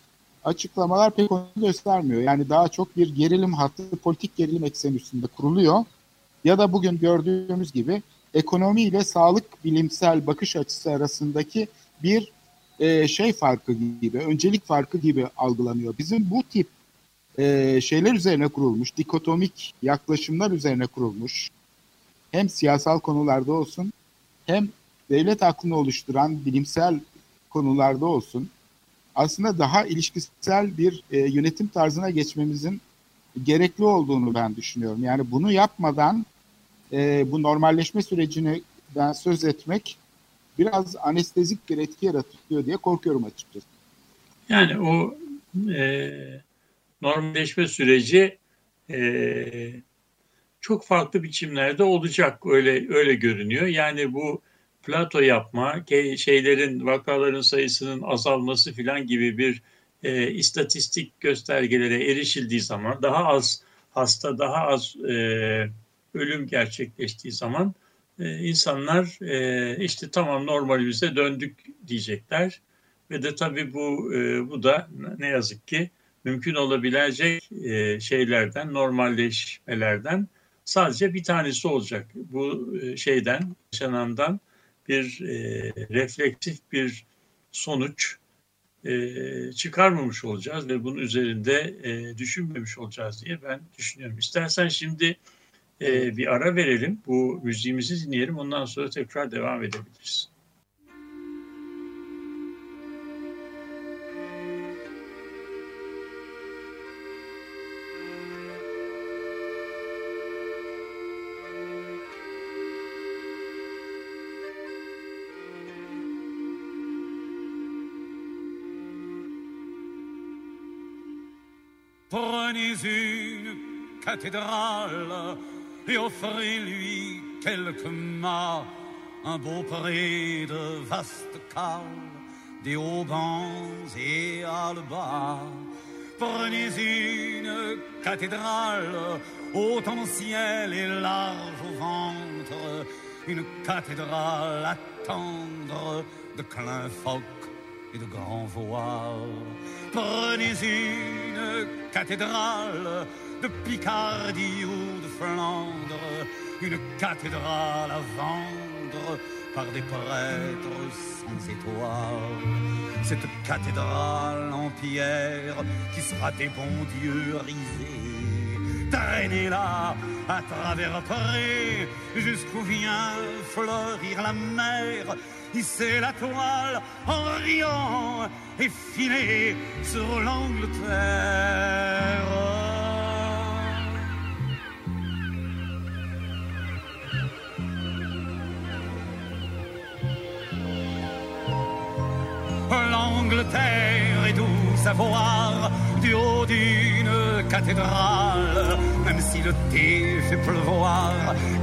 [0.46, 2.22] açıklamalar pek onu göstermiyor.
[2.22, 5.86] Yani daha çok bir gerilim hattı, politik gerilim ekseni üstünde kuruluyor.
[6.44, 8.02] Ya da bugün gördüğümüz gibi
[8.34, 11.68] ekonomi ile sağlık bilimsel bakış açısı arasındaki
[12.04, 12.32] bir
[12.80, 15.98] e, şey farkı gibi, öncelik farkı gibi algılanıyor.
[15.98, 16.68] Bizim bu tip
[17.38, 21.50] e, şeyler üzerine kurulmuş, dikotomik yaklaşımlar üzerine kurulmuş,
[22.32, 23.94] hem siyasal konularda olsun,
[24.46, 24.70] hem
[25.10, 27.00] devlet aklını oluşturan bilimsel
[27.50, 28.50] konularda olsun,
[29.16, 32.82] aslında daha ilişkisel bir e, yönetim tarzına geçmemizin
[33.44, 35.04] gerekli olduğunu ben düşünüyorum.
[35.04, 36.26] Yani bunu yapmadan
[36.92, 38.62] e, bu normalleşme sürecini
[38.96, 39.98] ben söz etmek
[40.60, 43.66] biraz anestezik bir etki yaratıyor diye korkuyorum açıkçası.
[44.50, 45.16] Yani o
[45.72, 46.12] e,
[47.02, 48.38] normalleşme süreci
[48.90, 49.74] e,
[50.62, 53.68] çok farklı biçimlerde olacak öyle öyle görünüyor.
[53.68, 54.42] Yani bu
[54.86, 55.86] plato yapma,
[56.18, 59.62] şeylerin vakaların sayısının azalması filan gibi bir
[60.04, 65.14] e, istatistik göstergelere erişildiği zaman daha az hasta, daha az e,
[66.14, 67.74] ölüm gerçekleştiği zaman
[68.20, 72.62] e, insanlar e, işte tamam normalimize döndük diyecekler
[73.12, 75.90] ve de tabii bu e, bu da ne yazık ki
[76.24, 80.28] mümkün olabilecek e, şeylerden, normalleşmelerden
[80.66, 82.08] sadece bir tanesi olacak.
[82.16, 84.40] Bu e, şeyden, yaşanandan
[84.90, 87.06] bir e, refleksif bir
[87.52, 88.18] sonuç
[88.86, 94.18] e, çıkarmamış olacağız ve bunun üzerinde e, düşünmemiş olacağız diye ben düşünüyorum.
[94.18, 95.18] İstersen şimdi
[95.82, 100.35] e, bir ara verelim, bu müziğimizi dinleyelim, ondan sonra tekrar devam edebiliriz.
[122.56, 123.56] Prenez une
[124.02, 125.36] cathédrale
[125.90, 128.64] et offrez-lui quelques mâts,
[129.26, 131.82] un beau pré de vastes cales,
[132.64, 133.60] des haubans
[133.98, 134.44] et
[134.90, 135.42] bas.
[136.18, 139.20] Prenez une cathédrale
[139.54, 142.86] haute en ciel et large au ventre,
[143.28, 146.06] une cathédrale à tendre
[146.38, 146.90] de clin
[147.94, 149.44] et de grands voiles.
[149.96, 153.08] Prenez une cathédrale
[153.42, 156.02] de Picardie ou de Flandre,
[156.62, 159.18] une cathédrale à vendre
[159.56, 162.44] par des prêtres sans étoiles.
[163.04, 168.90] Cette cathédrale en pierre qui sera des bons dieux risés.
[168.92, 169.96] Traînez-la
[170.28, 173.14] à travers Paris jusqu'où vient
[173.54, 175.16] fleurir la mer
[175.56, 181.76] hisser la toile en riant et filer sur l'Angleterre.
[192.92, 194.15] L'Angleterre
[196.00, 201.12] du haut d'une cathédrale, même si le thé fait pleuvoir,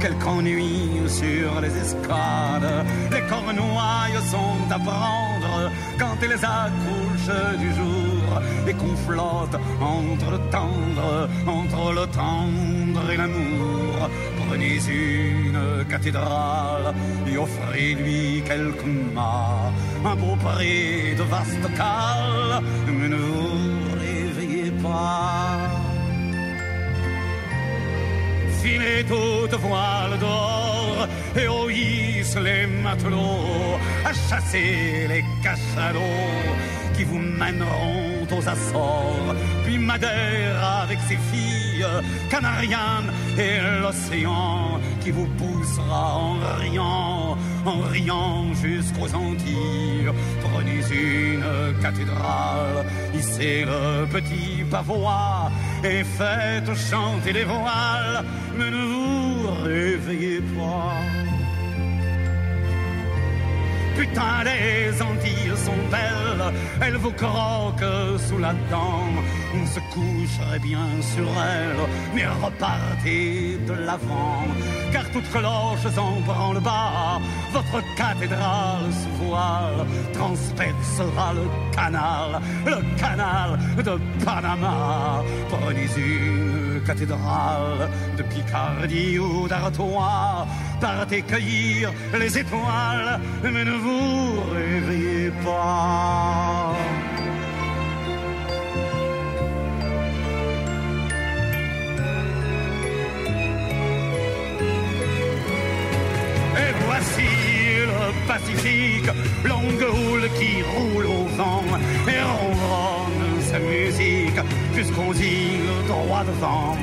[0.01, 2.83] quelque ennui sur les escales.
[3.11, 10.39] Les cornouailles sont à prendre quand elles accouchent du jour et qu'on flotte entre le
[10.51, 14.09] tendre, entre le tendre et l'amour.
[14.53, 16.93] Prenez une cathédrale
[17.27, 18.85] et offrez-lui quelques
[19.15, 19.73] mâts,
[20.05, 25.57] un beau pré de vaste cale, mais ne vous réveillez pas.
[28.61, 36.53] Filez toute voile d'or et hisse les matelots à chasser les cachalots
[36.95, 41.85] qui vous mèneront aux Açores, puis Madère avec ses filles,
[42.29, 43.03] Canarian
[43.37, 50.09] et l'océan qui vous poussera en riant, en riant jusqu'aux Antilles.
[50.41, 55.51] Prenez une cathédrale, hissez le petit pavois
[55.83, 58.23] et faites chanter les voiles,
[58.57, 61.32] mais ne vous réveillez pas.
[63.95, 69.07] Putain, les Antilles sont belles, elles vous croquent sous la dent.
[69.55, 74.45] On se coucherait bien sur elles, mais repartez de l'avant.
[74.91, 77.19] Car toute cloche en prend le bas,
[77.51, 85.23] votre cathédrale sous voile transpercera le canal, le canal de Panama.
[85.49, 90.47] Prenez une cathédrale de Picardie ou d'Artois,
[90.83, 96.75] partez cueillir les étoiles, mais ne vous réveillez pas.
[106.61, 107.29] Et voici
[107.91, 109.09] le Pacifique,
[109.45, 111.63] longue houle qui roule au vent
[112.13, 114.39] et ronronne sa musique
[114.75, 116.75] jusqu'aux îles droit devant.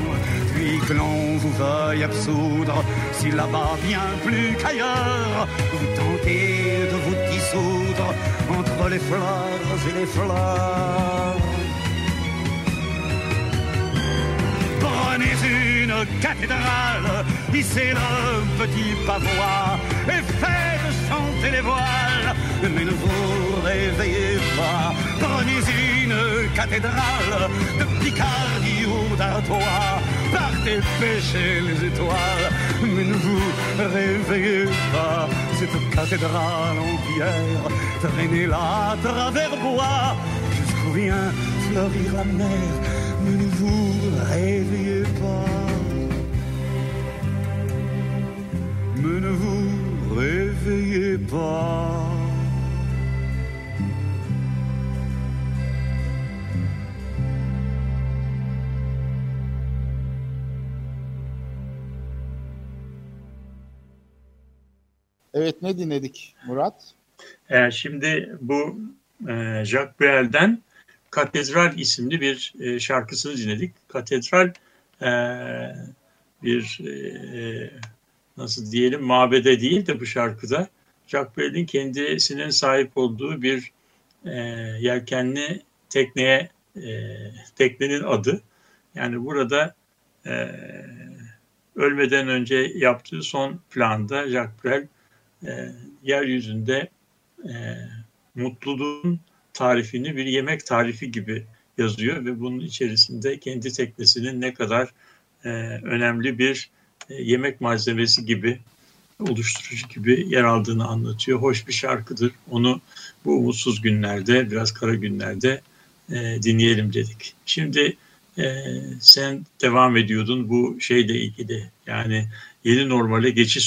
[0.54, 2.84] Puis que l'on vous veuille absoudre,
[3.20, 8.14] si là-bas bien plus qu'ailleurs, vous tentez de vous dissoudre
[8.58, 11.36] entre les fleurs et les fleurs.
[14.84, 15.34] Prenez
[15.82, 17.10] une cathédrale,
[17.54, 18.10] hissez le
[18.60, 19.78] petit pavois
[20.08, 24.94] et faites chanter les voiles, mais ne vous réveillez pas.
[25.20, 25.60] Prenez
[26.04, 30.00] une cathédrale de Picardie ou d'Artois,
[30.32, 32.46] partez pêcher les étoiles,
[32.82, 33.40] mais ne vous
[33.78, 35.28] réveillez pas.
[35.58, 37.64] Cette cathédrale en pierre,
[38.02, 40.16] traînez-la à travers bois,
[40.56, 41.32] jusqu'où vient
[41.68, 42.70] fleurir la mer,
[43.24, 43.92] mais ne vous
[44.30, 45.50] réveillez pas.
[48.96, 52.29] Mais ne vous réveillez pas.
[65.34, 66.94] Evet ne dinledik Murat?
[67.50, 68.80] Ee, şimdi bu
[69.28, 70.62] e, Jacques Brel'den
[71.10, 73.74] Katedral isimli bir e, şarkısını dinledik.
[73.88, 74.52] Katedral
[75.02, 75.10] e,
[76.42, 77.70] bir e,
[78.36, 80.68] nasıl diyelim mabede değil de bu şarkıda
[81.06, 83.72] Jacques Brel'in kendisinin sahip olduğu bir
[84.24, 84.36] e,
[84.80, 87.16] yelkenli tekneye e,
[87.56, 88.40] teknenin adı.
[88.94, 89.74] Yani burada
[90.26, 90.48] e,
[91.76, 94.86] ölmeden önce yaptığı son planda Jacques Brel
[95.46, 95.72] e,
[96.02, 96.88] yeryüzünde
[97.44, 97.52] e,
[98.34, 99.20] mutluluğun
[99.52, 101.44] tarifini bir yemek tarifi gibi
[101.78, 104.88] yazıyor ve bunun içerisinde kendi teknesinin ne kadar
[105.44, 105.48] e,
[105.82, 106.70] önemli bir
[107.10, 108.58] e, yemek malzemesi gibi
[109.20, 111.38] oluşturucu gibi yer aldığını anlatıyor.
[111.38, 112.32] Hoş bir şarkıdır.
[112.50, 112.80] Onu
[113.24, 115.60] bu umutsuz günlerde, biraz kara günlerde
[116.10, 117.34] e, dinleyelim dedik.
[117.46, 117.96] Şimdi
[118.38, 118.64] e,
[119.00, 121.70] sen devam ediyordun bu şeyle ilgili.
[121.86, 122.28] Yani
[122.64, 123.64] yeni normale geçiş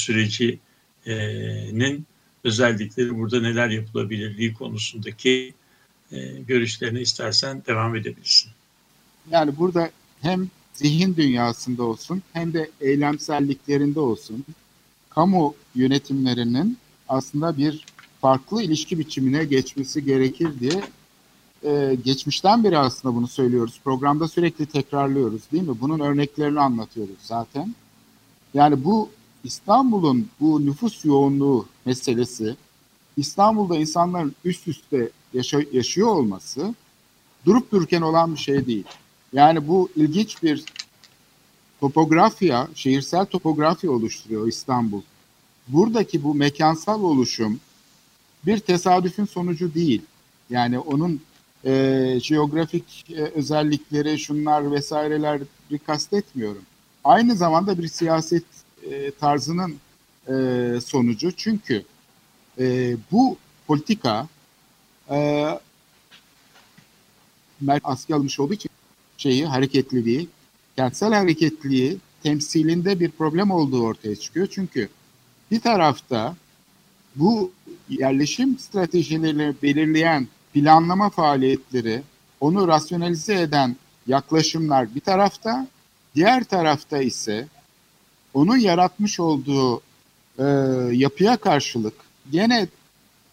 [1.04, 2.06] sürecinin
[2.44, 5.54] özellikleri burada neler yapılabilirliği konusundaki
[6.12, 8.50] e, görüşlerini istersen devam edebilirsin.
[9.30, 9.90] Yani burada
[10.20, 14.44] hem zihin dünyasında olsun hem de eylemselliklerinde olsun
[15.10, 16.78] kamu yönetimlerinin
[17.08, 17.84] aslında bir
[18.20, 20.82] farklı ilişki biçimine geçmesi gerekir diye
[21.64, 23.80] e, geçmişten beri aslında bunu söylüyoruz.
[23.84, 25.80] Programda sürekli tekrarlıyoruz değil mi?
[25.80, 27.74] Bunun örneklerini anlatıyoruz zaten.
[28.54, 29.10] Yani bu
[29.44, 32.56] İstanbul'un bu nüfus yoğunluğu meselesi,
[33.16, 36.74] İstanbul'da insanların üst üste yaşa yaşıyor olması
[37.46, 38.84] durup dururken olan bir şey değil.
[39.32, 40.64] Yani bu ilginç bir
[41.80, 45.02] topografya, şehirsel topografya oluşturuyor İstanbul.
[45.68, 47.60] Buradaki bu mekansal oluşum
[48.46, 50.02] bir tesadüfün sonucu değil.
[50.50, 51.20] Yani onun
[51.64, 56.62] e, jeografik e, özellikleri, şunlar vesaireleri kastetmiyorum.
[57.04, 58.44] Aynı zamanda bir siyaset
[58.90, 59.76] e, tarzının
[60.28, 60.34] e,
[60.80, 61.32] sonucu.
[61.32, 61.84] Çünkü
[62.58, 64.28] e, bu politika
[65.10, 65.48] e,
[67.84, 68.70] askıya almış olduğu için
[69.16, 70.28] şeyi, hareketliliği,
[70.76, 74.48] kentsel hareketliliği temsilinde bir problem olduğu ortaya çıkıyor.
[74.50, 74.88] Çünkü
[75.50, 76.36] bir tarafta
[77.16, 77.52] bu
[77.88, 82.02] yerleşim stratejilerini belirleyen planlama faaliyetleri,
[82.40, 83.76] onu rasyonalize eden
[84.06, 85.66] yaklaşımlar bir tarafta,
[86.14, 87.48] diğer tarafta ise
[88.34, 89.82] onun yaratmış olduğu
[90.38, 90.44] e,
[90.92, 91.94] yapıya karşılık
[92.32, 92.68] gene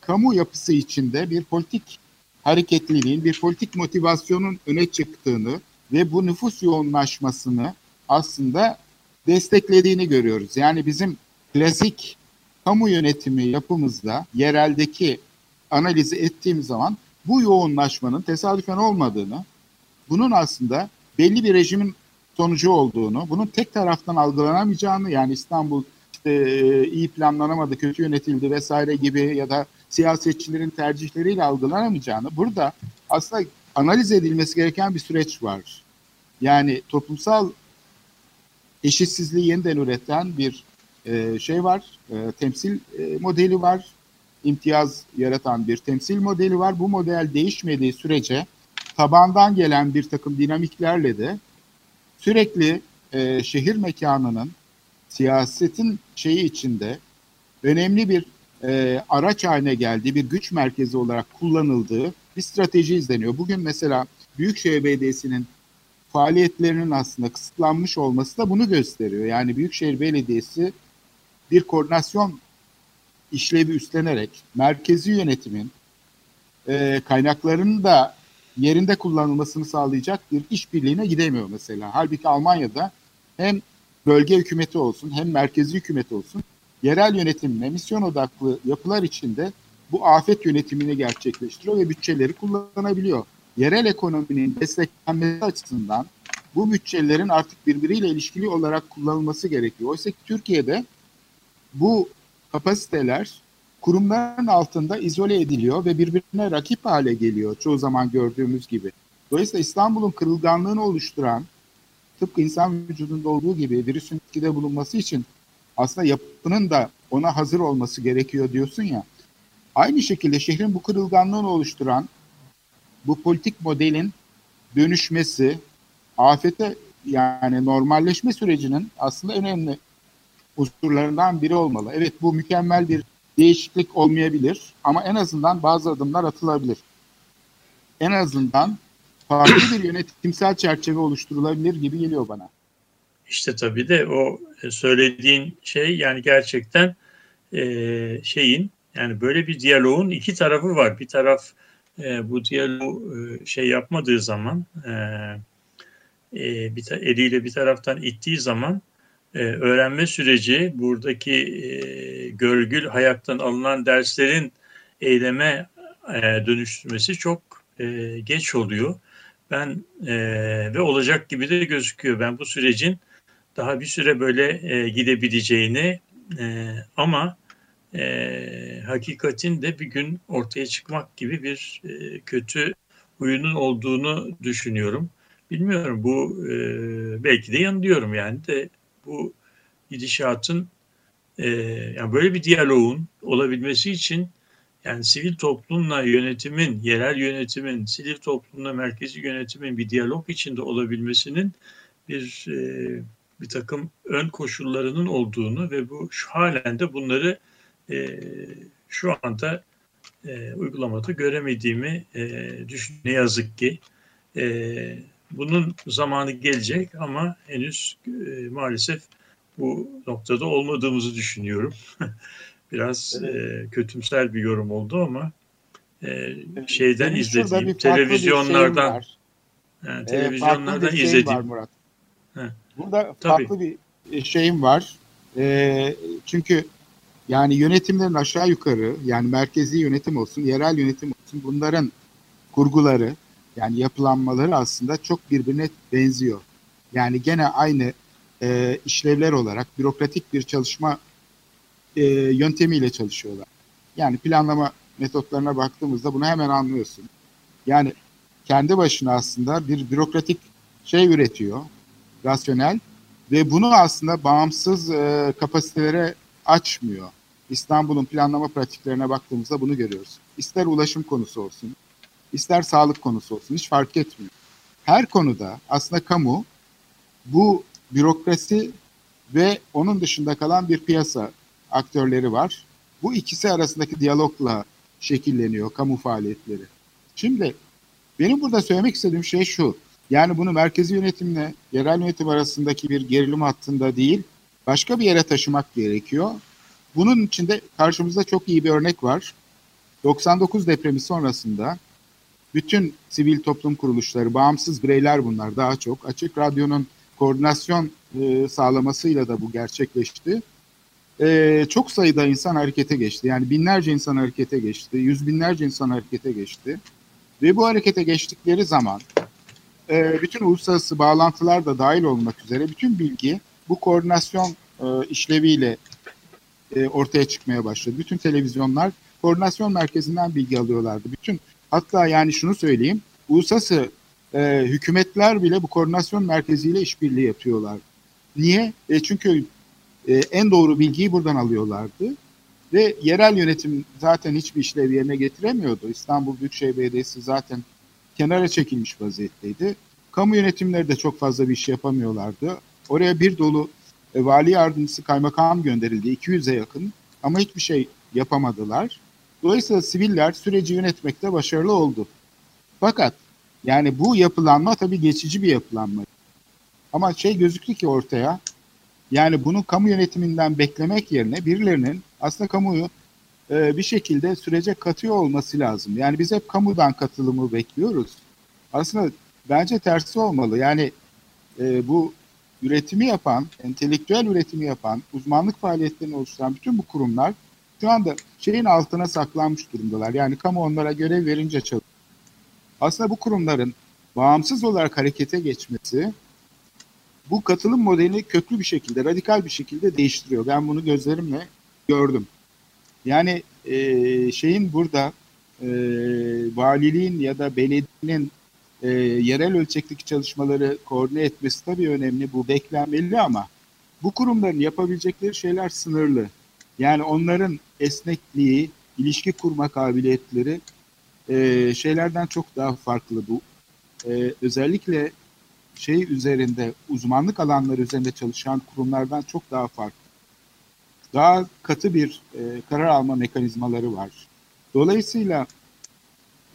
[0.02, 2.00] kamu yapısı içinde bir politik
[2.44, 7.74] hareketliliğin, bir politik motivasyonun öne çıktığını ve bu nüfus yoğunlaşmasını
[8.10, 8.78] aslında
[9.28, 10.58] desteklediğini görüyoruz.
[10.58, 11.18] Yani bizim
[11.54, 12.18] klasik
[12.66, 15.20] kamu yönetimi yapımızda yereldeki
[15.72, 19.46] analizi ettiğim zaman bu yoğunlaşmanın tesadüfen olmadığını,
[20.10, 21.96] bunun aslında belli bir rejimin
[22.38, 28.96] sonucu olduğunu, bunun tek taraftan algılanamayacağını yani İstanbul işte e, iyi planlanamadı, kötü yönetildi vesaire
[28.96, 32.74] gibi ya da siyasetçilerin tercihleriyle algılanamayacağını burada
[33.10, 33.44] aslında
[33.76, 35.82] analiz edilmesi gereken bir süreç var.
[36.42, 37.50] Yani toplumsal
[38.84, 40.64] eşitsizliği yeniden üreten bir
[41.06, 43.86] e, şey var, e, temsil e, modeli var,
[44.44, 46.80] imtiyaz yaratan bir temsil modeli var.
[46.80, 48.46] Bu model değişmediği sürece
[48.98, 51.40] tabandan gelen bir takım dinamiklerle de
[52.22, 52.82] sürekli
[53.14, 54.52] e, şehir mekanının
[55.10, 57.00] siyasetin şeyi içinde
[57.64, 58.26] önemli bir
[58.64, 63.38] e, araç haline geldiği, bir güç merkezi olarak kullanıldığı bir strateji izleniyor.
[63.38, 64.06] Bugün mesela
[64.38, 65.48] Büyükşehir Belediyesi'nin
[66.14, 69.26] faaliyetlerinin aslında kısıtlanmış olması da bunu gösteriyor.
[69.26, 70.74] Yani Büyükşehir Belediyesi
[71.52, 72.40] bir koordinasyon
[73.32, 75.72] işlevi üstlenerek merkezi yönetimin
[76.68, 78.16] e, kaynaklarının da
[78.58, 81.90] yerinde kullanılmasını sağlayacak bir işbirliğine gidemiyor mesela.
[81.94, 82.92] Halbuki Almanya'da
[83.38, 83.62] hem
[84.06, 86.44] bölge hükümeti olsun hem merkezi hükümet olsun
[86.84, 89.52] yerel yönetimine misyon odaklı yapılar içinde
[89.92, 93.24] bu afet yönetimini gerçekleştiriyor ve bütçeleri kullanabiliyor.
[93.58, 96.06] Yerel ekonominin desteklenmesi açısından
[96.56, 99.90] bu bütçelerin artık birbiriyle ilişkili olarak kullanılması gerekiyor.
[99.90, 100.86] Oysa ki Türkiye'de
[101.74, 102.10] bu
[102.52, 103.42] kapasiteler
[103.82, 108.92] kurumların altında izole ediliyor ve birbirine rakip hale geliyor çoğu zaman gördüğümüz gibi.
[109.32, 111.46] Dolayısıyla İstanbul'un kırılganlığını oluşturan
[112.20, 115.26] tıpkı insan vücudunda olduğu gibi virüsün etkide bulunması için
[115.78, 119.04] aslında yapının da ona hazır olması gerekiyor diyorsun ya.
[119.76, 122.10] Aynı şekilde şehrin bu kırılganlığını oluşturan
[123.06, 124.12] bu politik modelin
[124.76, 125.60] dönüşmesi,
[126.18, 126.76] afete
[127.06, 129.78] yani normalleşme sürecinin aslında önemli
[130.58, 131.92] unsurlarından biri olmalı.
[131.94, 133.04] Evet bu mükemmel bir
[133.38, 136.78] değişiklik olmayabilir ama en azından bazı adımlar atılabilir.
[138.00, 138.78] En azından
[139.28, 142.50] farklı bir yönetimsel çerçeve oluşturulabilir gibi geliyor bana.
[143.30, 146.96] İşte tabii de o e, söylediğin şey yani gerçekten
[147.54, 151.00] e, şeyin yani böyle bir diyaloğun iki tarafı var.
[151.00, 151.52] Bir taraf
[152.00, 154.92] e, bu diyaloğu e, şey yapmadığı zaman e,
[156.34, 158.82] e, bir eliyle bir taraftan ittiği zaman
[159.36, 164.52] e, öğrenme süreci buradaki e, görgül hayattan alınan derslerin
[165.02, 165.70] eyleme
[166.14, 167.42] e, dönüştürmesi çok
[167.80, 168.96] e, geç oluyor.
[169.52, 170.16] Ben e,
[170.74, 172.20] ve olacak gibi de gözüküyor.
[172.20, 173.00] Ben bu sürecin
[173.58, 176.00] daha bir süre böyle e, gidebileceğini
[176.40, 177.38] e, ama
[177.96, 182.74] e, hakikatin de bir gün ortaya çıkmak gibi bir e, kötü
[183.18, 185.10] huyunun olduğunu düşünüyorum.
[185.52, 186.54] Bilmiyorum bu e,
[187.24, 188.70] belki de yanılıyorum yani de
[189.12, 189.34] bu
[189.90, 190.68] gidişatın
[191.38, 191.50] e,
[191.98, 194.30] yani böyle bir diyaloğun olabilmesi için
[194.84, 201.52] yani sivil toplumla yönetimin, yerel yönetimin, sivil toplumla merkezi yönetimin bir diyalog içinde olabilmesinin
[202.10, 203.02] bir e,
[203.42, 207.40] bir takım ön koşullarının olduğunu ve bu şu halen de bunları
[207.92, 208.20] e,
[208.90, 209.64] şu anda
[210.28, 212.96] e, uygulamada göremediğimi e, düşün.
[213.06, 213.80] Ne yazık ki
[214.38, 214.44] e,
[215.32, 219.02] bunun zamanı gelecek ama henüz e, maalesef
[219.58, 221.74] bu noktada olmadığımızı düşünüyorum.
[222.72, 223.36] Biraz evet.
[223.36, 225.32] e, kötümser bir yorum oldu ama
[226.04, 226.36] e,
[226.68, 229.02] şeyden Benim izlediğim televizyonlardan
[229.88, 231.70] yani, televizyonlardan ee, izlediğim var Murat.
[232.78, 233.48] Burada Tabii.
[233.48, 234.96] farklı bir şeyim var.
[235.38, 236.66] E, çünkü
[237.28, 241.92] yani yönetimlerin aşağı yukarı yani merkezi yönetim olsun, yerel yönetim olsun bunların
[242.52, 243.16] kurguları
[243.56, 246.42] yani yapılanmaları aslında çok birbirine benziyor.
[246.94, 247.94] Yani gene aynı
[248.42, 250.98] e, işlevler olarak bürokratik bir çalışma
[251.96, 253.48] e, yöntemiyle çalışıyorlar.
[253.98, 257.10] Yani planlama metotlarına baktığımızda bunu hemen anlıyorsun.
[257.68, 257.94] Yani
[258.46, 260.38] kendi başına aslında bir bürokratik
[260.86, 261.62] şey üretiyor,
[262.26, 262.80] rasyonel
[263.32, 267.10] ve bunu aslında bağımsız e, kapasitelere açmıyor.
[267.50, 270.18] İstanbul'un planlama pratiklerine baktığımızda bunu görüyoruz.
[270.38, 271.76] İster ulaşım konusu olsun,
[272.34, 274.32] ister sağlık konusu olsun hiç fark etmiyor.
[274.84, 276.46] Her konuda aslında kamu
[277.26, 278.72] bu bürokrasi
[279.34, 281.32] ve onun dışında kalan bir piyasa
[281.72, 282.66] aktörleri var.
[283.04, 284.66] Bu ikisi arasındaki diyalogla
[285.00, 286.64] şekilleniyor kamu faaliyetleri.
[287.16, 287.56] Şimdi
[288.20, 289.78] benim burada söylemek istediğim şey şu.
[290.10, 294.24] Yani bunu merkezi yönetimle yerel yönetim arasındaki bir gerilim hattında değil,
[294.68, 296.32] başka bir yere taşımak gerekiyor.
[296.96, 299.34] Bunun içinde karşımızda çok iyi bir örnek var.
[300.04, 301.78] 99 depremi sonrasında
[302.54, 306.10] bütün sivil toplum kuruluşları, bağımsız bireyler bunlar daha çok.
[306.10, 306.88] Açık Radyo'nun
[307.20, 307.92] koordinasyon
[308.22, 310.42] e, sağlamasıyla da bu gerçekleşti.
[311.22, 313.28] E, çok sayıda insan harekete geçti.
[313.28, 316.80] Yani binlerce insan harekete geçti, yüz binlerce insan harekete geçti.
[317.42, 319.02] Ve bu harekete geçtikleri zaman
[319.90, 323.40] e, bütün uluslararası bağlantılar da dahil olmak üzere bütün bilgi
[323.70, 325.78] bu koordinasyon e, işleviyle
[326.76, 327.96] e, ortaya çıkmaya başladı.
[327.98, 328.92] Bütün televizyonlar
[329.22, 331.12] koordinasyon merkezinden bilgi alıyorlardı.
[331.12, 331.40] Bütün
[331.72, 333.92] hatta yani şunu söyleyeyim, uluslararası
[334.34, 337.78] e, hükümetler bile bu koordinasyon merkeziyle işbirliği yapıyorlar.
[338.36, 338.74] Niye?
[338.90, 339.46] E, çünkü
[340.08, 342.16] e, en doğru bilgiyi buradan alıyorlardı.
[342.74, 345.90] Ve yerel yönetim zaten hiçbir işlev yerine getiremiyordu.
[345.90, 347.64] İstanbul Büyükşehir Belediyesi zaten
[348.18, 349.76] kenara çekilmiş vaziyetteydi.
[350.12, 352.58] Kamu yönetimleri de çok fazla bir iş yapamıyorlardı.
[352.90, 353.70] Oraya bir dolu
[354.16, 356.94] e, vali yardımcısı kaymakam gönderildi 200'e yakın
[357.24, 359.00] ama hiçbir şey yapamadılar.
[359.44, 362.08] Dolayısıyla siviller süreci yönetmekte başarılı oldu.
[362.80, 363.14] Fakat
[363.64, 366.04] yani bu yapılanma tabii geçici bir yapılanma.
[366.94, 368.40] Ama şey gözüktü ki ortaya
[369.12, 372.90] yani bunu kamu yönetiminden beklemek yerine birilerinin aslında kamuyu
[373.52, 375.98] e, bir şekilde sürece katıyor olması lazım.
[375.98, 378.12] Yani biz hep kamudan katılımı bekliyoruz.
[378.74, 379.12] Aslında
[379.50, 380.58] bence tersi olmalı.
[380.58, 380.92] Yani
[381.60, 382.14] e, bu
[382.62, 387.34] üretimi yapan, entelektüel üretimi yapan, uzmanlık faaliyetlerini oluşturan bütün bu kurumlar
[387.82, 390.14] şu anda şeyin altına saklanmış durumdalar.
[390.14, 391.82] Yani kamu onlara görev verince çalışıyor.
[392.82, 393.74] Aslında bu kurumların
[394.16, 396.14] bağımsız olarak harekete geçmesi
[397.30, 400.48] bu katılım modelini köklü bir şekilde, radikal bir şekilde değiştiriyor.
[400.48, 401.48] Ben bunu gözlerimle
[401.88, 402.28] gördüm.
[403.06, 405.14] Yani e, şeyin burada
[405.62, 405.68] e,
[406.56, 408.32] valiliğin ya da belediyenin
[408.82, 412.34] e, yerel ölçekteki çalışmaları koordine etmesi tabii önemli.
[412.34, 413.48] Bu beklenmeli ama
[414.04, 416.30] bu kurumların yapabilecekleri şeyler sınırlı.
[416.82, 420.62] Yani onların esnekliği, ilişki kurma kabiliyetleri
[421.30, 423.42] e, şeylerden çok daha farklı bu.
[424.06, 425.12] E, özellikle
[425.76, 430.02] şey üzerinde, uzmanlık alanları üzerinde çalışan kurumlardan çok daha farklı.
[431.14, 434.10] Daha katı bir e, karar alma mekanizmaları var.
[434.74, 435.48] Dolayısıyla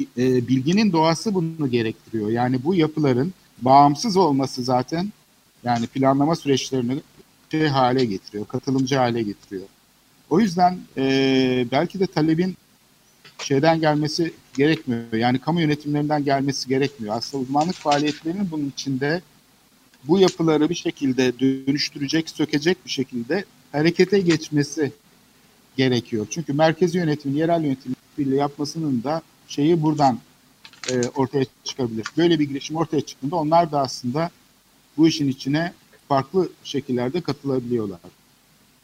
[0.01, 2.31] e, bilginin doğası bunu gerektiriyor.
[2.31, 5.12] Yani bu yapıların bağımsız olması zaten
[5.64, 7.01] yani planlama süreçlerini
[7.51, 9.66] şey hale getiriyor, katılımcı hale getiriyor.
[10.31, 12.57] O yüzden e, belki de talebin
[13.43, 15.12] şeyden gelmesi gerekmiyor.
[15.12, 17.16] Yani kamu yönetimlerinden gelmesi gerekmiyor.
[17.16, 19.22] Aslında uzmanlık faaliyetlerinin bunun içinde
[20.05, 24.93] bu yapıları bir şekilde dönüştürecek, sökecek bir şekilde harekete geçmesi
[25.77, 26.27] gerekiyor.
[26.31, 30.18] Çünkü merkezi yönetimin, yerel yönetimin birliği yapmasının da şeyi buradan
[30.91, 32.07] e, ortaya çıkabilir.
[32.16, 34.31] Böyle bir girişim ortaya çıktığında onlar da aslında
[34.97, 35.72] bu işin içine
[36.09, 38.01] farklı şekillerde katılabiliyorlar.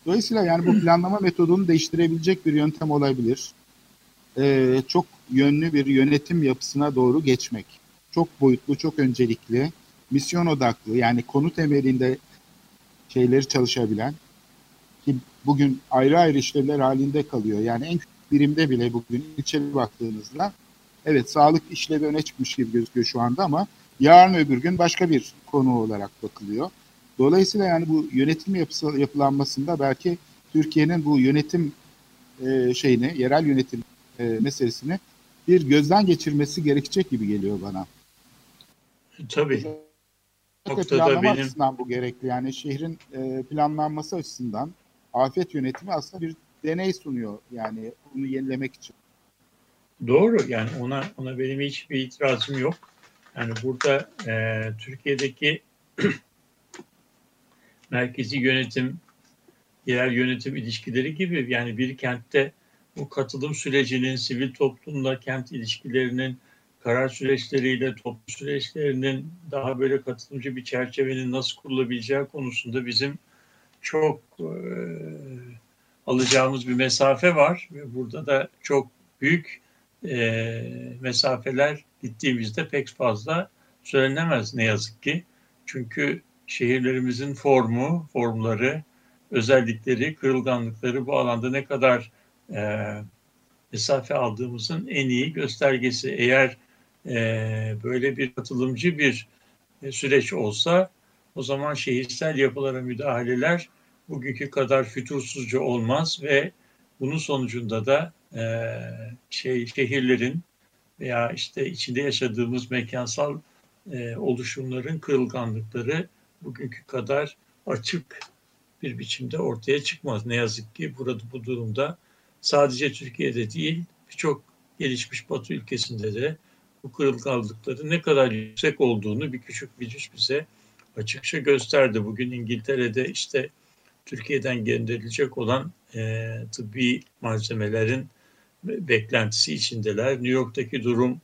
[0.07, 3.53] Dolayısıyla yani bu planlama metodunu değiştirebilecek bir yöntem olabilir.
[4.39, 7.67] Ee, çok yönlü bir yönetim yapısına doğru geçmek.
[8.11, 9.73] Çok boyutlu, çok öncelikli,
[10.11, 12.19] misyon odaklı yani konu temelinde
[13.09, 14.15] şeyleri çalışabilen
[15.05, 17.61] ki bugün ayrı ayrı işlevler halinde kalıyor.
[17.61, 20.53] Yani en küçük birimde bile bugün içeri baktığınızda
[21.07, 23.67] evet sağlık işlevi öne çıkmış gibi gözüküyor şu anda ama
[24.01, 26.71] yarın öbür gün başka bir konu olarak bakılıyor.
[27.23, 30.19] Dolayısıyla yani bu yönetim yapısı, yapılanmasında belki
[30.53, 31.73] Türkiye'nin bu yönetim
[32.47, 33.85] e, şeyini, yerel yönetim
[34.19, 34.99] e, meselesini
[35.49, 37.87] bir gözden geçirmesi gerekecek gibi geliyor bana.
[39.29, 39.65] Tabii.
[40.69, 41.33] Noktada benim...
[41.33, 42.29] açısından bu gerekli.
[42.29, 44.73] Yani şehrin e, planlanması açısından
[45.13, 47.39] afet yönetimi aslında bir deney sunuyor.
[47.53, 48.95] Yani bunu yenilemek için.
[50.07, 50.37] Doğru.
[50.49, 52.75] Yani ona ona benim hiçbir itirazım yok.
[53.37, 55.63] Yani burada e, Türkiye'deki
[57.93, 59.01] merkezi yönetim,
[59.87, 62.53] yerel yönetim ilişkileri gibi yani bir kentte
[62.97, 66.39] bu katılım sürecinin, sivil toplumla kent ilişkilerinin,
[66.85, 73.19] karar süreçleriyle toplum süreçlerinin daha böyle katılımcı bir çerçevenin nasıl kurulabileceği konusunda bizim
[73.81, 74.51] çok e,
[76.07, 78.91] alacağımız bir mesafe var ve burada da çok
[79.21, 79.61] büyük
[80.09, 80.63] e,
[81.01, 83.51] mesafeler gittiğimizde pek fazla
[83.85, 85.25] söylenemez ne yazık ki.
[85.67, 86.23] Çünkü
[86.53, 88.83] şehirlerimizin formu, formları,
[89.31, 92.11] özellikleri, kırılganlıkları bu alanda ne kadar
[92.55, 92.93] e,
[93.73, 96.11] mesafe aldığımızın en iyi göstergesi.
[96.11, 96.57] Eğer
[97.07, 97.17] e,
[97.83, 99.29] böyle bir katılımcı bir
[99.83, 100.91] e, süreç olsa
[101.35, 103.69] o zaman şehirsel yapılara müdahaleler
[104.09, 106.51] bugünkü kadar fütursuzca olmaz ve
[107.01, 108.43] bunun sonucunda da e,
[109.31, 110.43] şey şehirlerin
[111.01, 113.39] veya işte içinde yaşadığımız mekansal
[113.93, 116.09] e, oluşumların kırılganlıkları
[116.45, 117.37] bugünkü kadar
[117.67, 118.21] açık
[118.83, 120.27] bir biçimde ortaya çıkmaz.
[120.27, 121.99] Ne yazık ki burada bu durumda
[122.41, 124.43] sadece Türkiye'de değil birçok
[124.79, 126.37] gelişmiş Batı ülkesinde de
[126.83, 130.47] bu kırılganlıkların ne kadar yüksek olduğunu bir küçük virüs bize
[130.97, 132.05] açıkça gösterdi.
[132.05, 133.49] Bugün İngiltere'de işte
[134.07, 138.07] Türkiye'den gönderilecek olan e, tıbbi malzemelerin
[138.65, 140.13] beklentisi içindeler.
[140.13, 141.21] New York'taki durum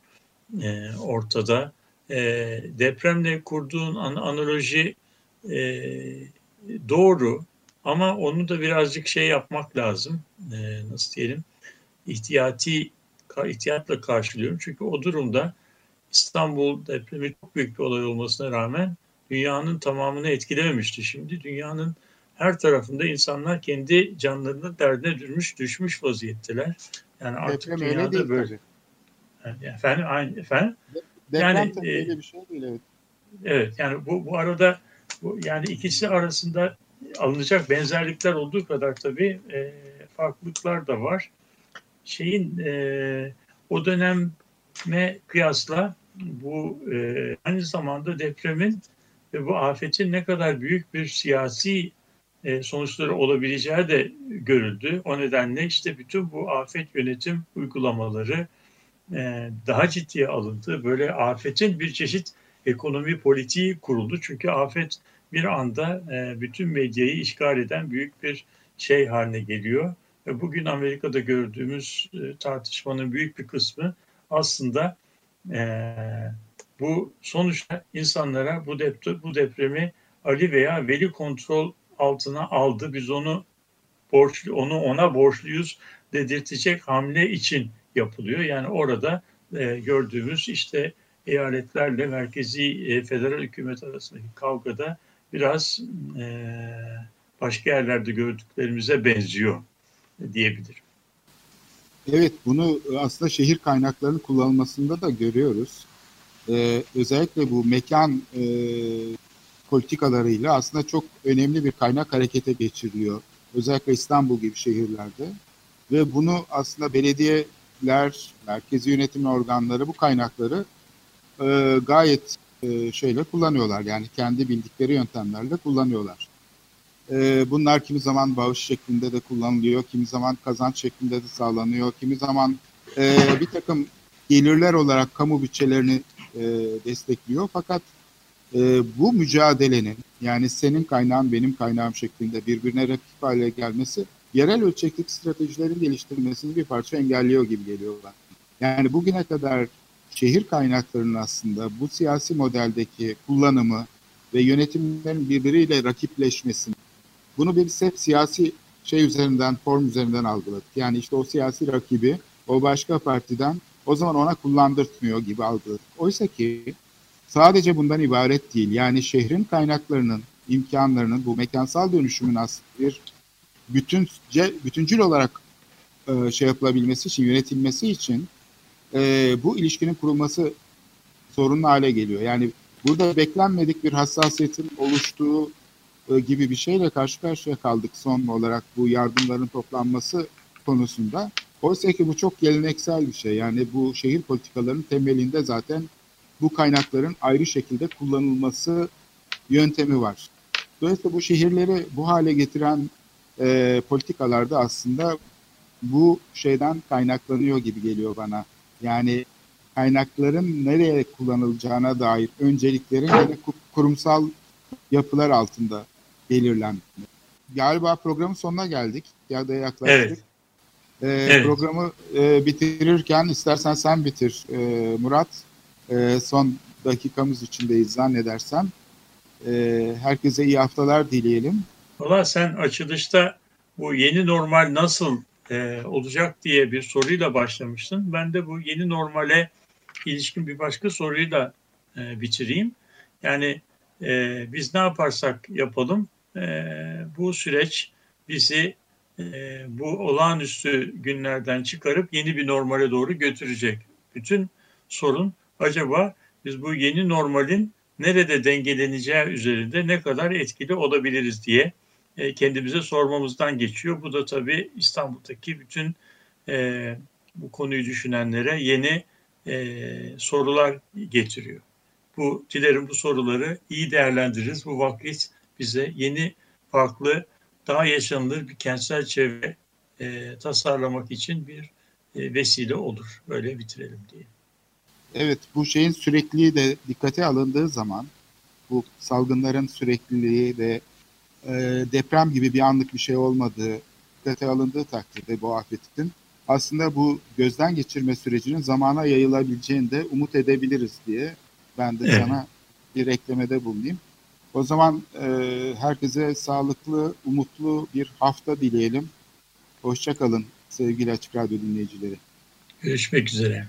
[0.63, 1.73] e, ortada.
[2.11, 2.17] E,
[2.79, 4.95] depremle kurduğun an analoji
[5.51, 5.61] e,
[6.89, 7.45] doğru
[7.85, 10.21] ama onu da birazcık şey yapmak lazım.
[10.53, 11.45] E, nasıl diyelim?
[12.07, 12.91] İhtiyati
[13.47, 14.59] ihtiyatla karşılıyorum.
[14.61, 15.55] Çünkü o durumda
[16.13, 18.97] İstanbul depremi çok büyük bir olay olmasına rağmen
[19.31, 21.03] dünyanın tamamını etkilememişti.
[21.03, 21.97] Şimdi dünyanın
[22.35, 26.77] her tarafında insanlar kendi canlarını derdine düşmüş, düşmüş vaziyetteler.
[27.21, 28.59] Yani artık Deprem dünyada değil böyle.
[29.45, 30.77] Yani efendim, aynı, efendim?
[31.33, 32.81] Deprem Yani, e, bir şey değil evet.
[33.45, 34.81] Evet yani bu, bu arada
[35.23, 36.77] bu, yani ikisi arasında
[37.19, 39.73] alınacak benzerlikler olduğu kadar tabii e,
[40.17, 41.31] farklılıklar da var.
[42.05, 43.33] Şeyin e,
[43.71, 48.83] o döneme kıyasla bu e, aynı zamanda depremin
[49.35, 51.93] ve bu afetin ne kadar büyük bir siyasi
[52.45, 55.03] e, sonuçları olabileceği de görüldü.
[55.05, 58.47] O nedenle işte bütün bu afet yönetim uygulamaları
[59.13, 60.85] e, daha ciddiye alındı.
[60.85, 62.33] Böyle afetin bir çeşit
[62.69, 64.21] ekonomi politiği kuruldu.
[64.21, 64.99] Çünkü afet
[65.33, 68.45] bir anda e, bütün medyayı işgal eden büyük bir
[68.79, 69.95] şey haline geliyor.
[70.27, 73.95] Ve bugün Amerika'da gördüğümüz e, tartışmanın büyük bir kısmı
[74.31, 74.97] aslında
[75.53, 75.95] e,
[76.81, 79.93] bu sonuçta insanlara bu, dep bu depremi
[80.25, 82.93] Ali veya Veli kontrol altına aldı.
[82.93, 83.45] Biz onu
[84.13, 85.79] borçlu, onu ona borçluyuz
[86.13, 88.41] dedirtecek hamle için yapılıyor.
[88.41, 89.23] Yani orada
[89.57, 90.93] e, gördüğümüz işte
[91.29, 94.97] eyaletlerle merkezi e, federal hükümet arasındaki kavgada
[95.33, 95.81] biraz
[96.19, 96.55] e,
[97.41, 99.63] başka yerlerde gördüklerimize benziyor
[100.33, 100.83] diyebilirim.
[102.13, 105.87] Evet bunu aslında şehir kaynaklarının kullanılmasında da görüyoruz.
[106.49, 108.43] Ee, özellikle bu mekan e,
[109.71, 113.23] politikalarıyla aslında çok önemli bir kaynak harekete geçiriliyor.
[113.55, 115.29] Özellikle İstanbul gibi şehirlerde.
[115.93, 120.65] Ve bunu aslında belediyeler, merkezi yönetim organları bu kaynakları
[121.41, 123.81] e, gayet e, şeyle kullanıyorlar.
[123.81, 126.29] Yani kendi bildikleri yöntemlerle kullanıyorlar.
[127.11, 132.17] E, bunlar kimi zaman bağış şeklinde de kullanılıyor, kimi zaman kazanç şeklinde de sağlanıyor, kimi
[132.17, 132.59] zaman
[132.97, 133.87] e, bir takım
[134.29, 136.03] gelirler olarak kamu bütçelerini
[136.35, 136.43] e,
[136.85, 137.49] destekliyor.
[137.53, 137.83] Fakat
[138.55, 145.13] e, bu mücadelenin yani senin kaynağın benim kaynağım şeklinde birbirine rakip hale gelmesi yerel ölçekteki
[145.13, 148.13] stratejilerin geliştirilmesini bir parça engelliyor gibi geliyor bana.
[148.61, 149.67] Yani bugüne kadar
[150.15, 153.87] şehir kaynaklarının aslında bu siyasi modeldeki kullanımı
[154.35, 156.75] ve yönetimlerin birbiriyle rakipleşmesini
[157.39, 158.53] bunu biz hep siyasi
[158.85, 160.77] şey üzerinden, form üzerinden algıladık.
[160.77, 165.81] Yani işte o siyasi rakibi o başka partiden o zaman ona kullandırtmıyor gibi algıladık.
[165.99, 166.75] Oysa ki
[167.29, 168.73] sadece bundan ibaret değil.
[168.73, 173.01] Yani şehrin kaynaklarının, imkanlarının, bu mekansal dönüşümün aslında bir
[173.69, 175.41] bütünce, bütüncül olarak
[176.09, 178.29] e, şey yapılabilmesi için, yönetilmesi için
[178.95, 180.53] e, bu ilişkinin kurulması
[181.31, 182.23] sorunlu hale geliyor.
[182.23, 182.51] Yani
[182.87, 185.51] burada beklenmedik bir hassasiyetin oluştuğu
[186.11, 190.27] e, gibi bir şeyle karşı karşıya kaldık son olarak bu yardımların toplanması
[190.67, 191.31] konusunda.
[191.63, 193.35] Oysa ki bu çok geleneksel bir şey.
[193.35, 195.85] Yani bu şehir politikalarının temelinde zaten
[196.41, 198.89] bu kaynakların ayrı şekilde kullanılması
[199.51, 200.29] yöntemi var.
[200.81, 202.91] Dolayısıyla bu şehirleri bu hale getiren
[203.41, 205.19] e, politikalarda aslında
[205.83, 208.45] bu şeyden kaynaklanıyor gibi geliyor bana.
[208.83, 209.25] Yani
[209.75, 213.37] kaynakların nereye kullanılacağına dair önceliklerin yine
[213.75, 214.29] kurumsal
[214.91, 215.85] yapılar altında
[216.31, 216.83] belirlenmesi.
[217.55, 219.89] Galiba programın sonuna geldik ya da yaklaştık.
[219.89, 220.19] Evet.
[221.03, 221.45] Ee, evet.
[221.45, 224.57] Programı e, bitirirken istersen sen bitir e,
[224.97, 225.29] Murat.
[225.91, 226.55] E, son
[226.85, 228.69] dakikamız içindeyiz zannedersem.
[229.47, 229.53] E,
[230.03, 231.65] herkese iyi haftalar dileyelim.
[232.01, 233.39] Valla sen açılışta
[233.79, 235.21] bu yeni normal nasıl
[235.51, 238.13] e, olacak diye bir soruyla başlamıştın.
[238.13, 239.51] Ben de bu yeni normale
[240.07, 241.55] ilişkin bir başka soruyu da
[241.97, 242.73] e, bitireyim.
[243.23, 243.61] Yani
[244.03, 246.41] e, biz ne yaparsak yapalım e,
[247.19, 247.93] bu süreç
[248.29, 248.75] bizi
[249.19, 249.23] e,
[249.69, 253.79] bu olağanüstü günlerden çıkarıp yeni bir normale doğru götürecek.
[254.15, 254.51] Bütün
[254.89, 261.73] sorun acaba biz bu yeni normalin nerede dengeleneceği üzerinde ne kadar etkili olabiliriz diye
[262.19, 264.03] e, kendimize sormamızdan geçiyor.
[264.03, 265.95] Bu da tabii İstanbul'daki bütün
[266.49, 266.97] e,
[267.35, 269.05] bu konuyu düşünenlere yeni
[269.47, 271.61] e, sorular getiriyor.
[272.17, 274.67] Bu dilerim bu soruları iyi değerlendiririz.
[274.67, 276.35] Bu vakit bize yeni
[276.73, 277.27] farklı
[277.67, 279.57] daha yaşanılır bir kentsel çevre
[280.01, 281.71] e, tasarlamak için bir
[282.17, 283.23] e, vesile olur.
[283.29, 284.23] Böyle bitirelim diye.
[285.15, 288.07] Evet bu şeyin sürekliliği de dikkate alındığı zaman
[288.71, 290.81] bu salgınların sürekliliği ve
[291.47, 291.53] e,
[291.93, 293.81] deprem gibi bir anlık bir şey olmadığı
[294.29, 296.13] dikkate alındığı takdirde bu afetin
[296.49, 301.37] aslında bu gözden geçirme sürecinin zamana yayılabileceğini de umut edebiliriz diye
[301.79, 302.23] ben de Evet.
[302.23, 302.47] sana
[302.97, 303.99] bir eklemede bulunayım.
[304.55, 305.27] O zaman e,
[305.81, 309.09] herkese sağlıklı, umutlu bir hafta dileyelim.
[309.83, 312.17] Hoşçakalın sevgili Açık Radyo dinleyicileri.
[312.81, 313.69] Görüşmek üzere.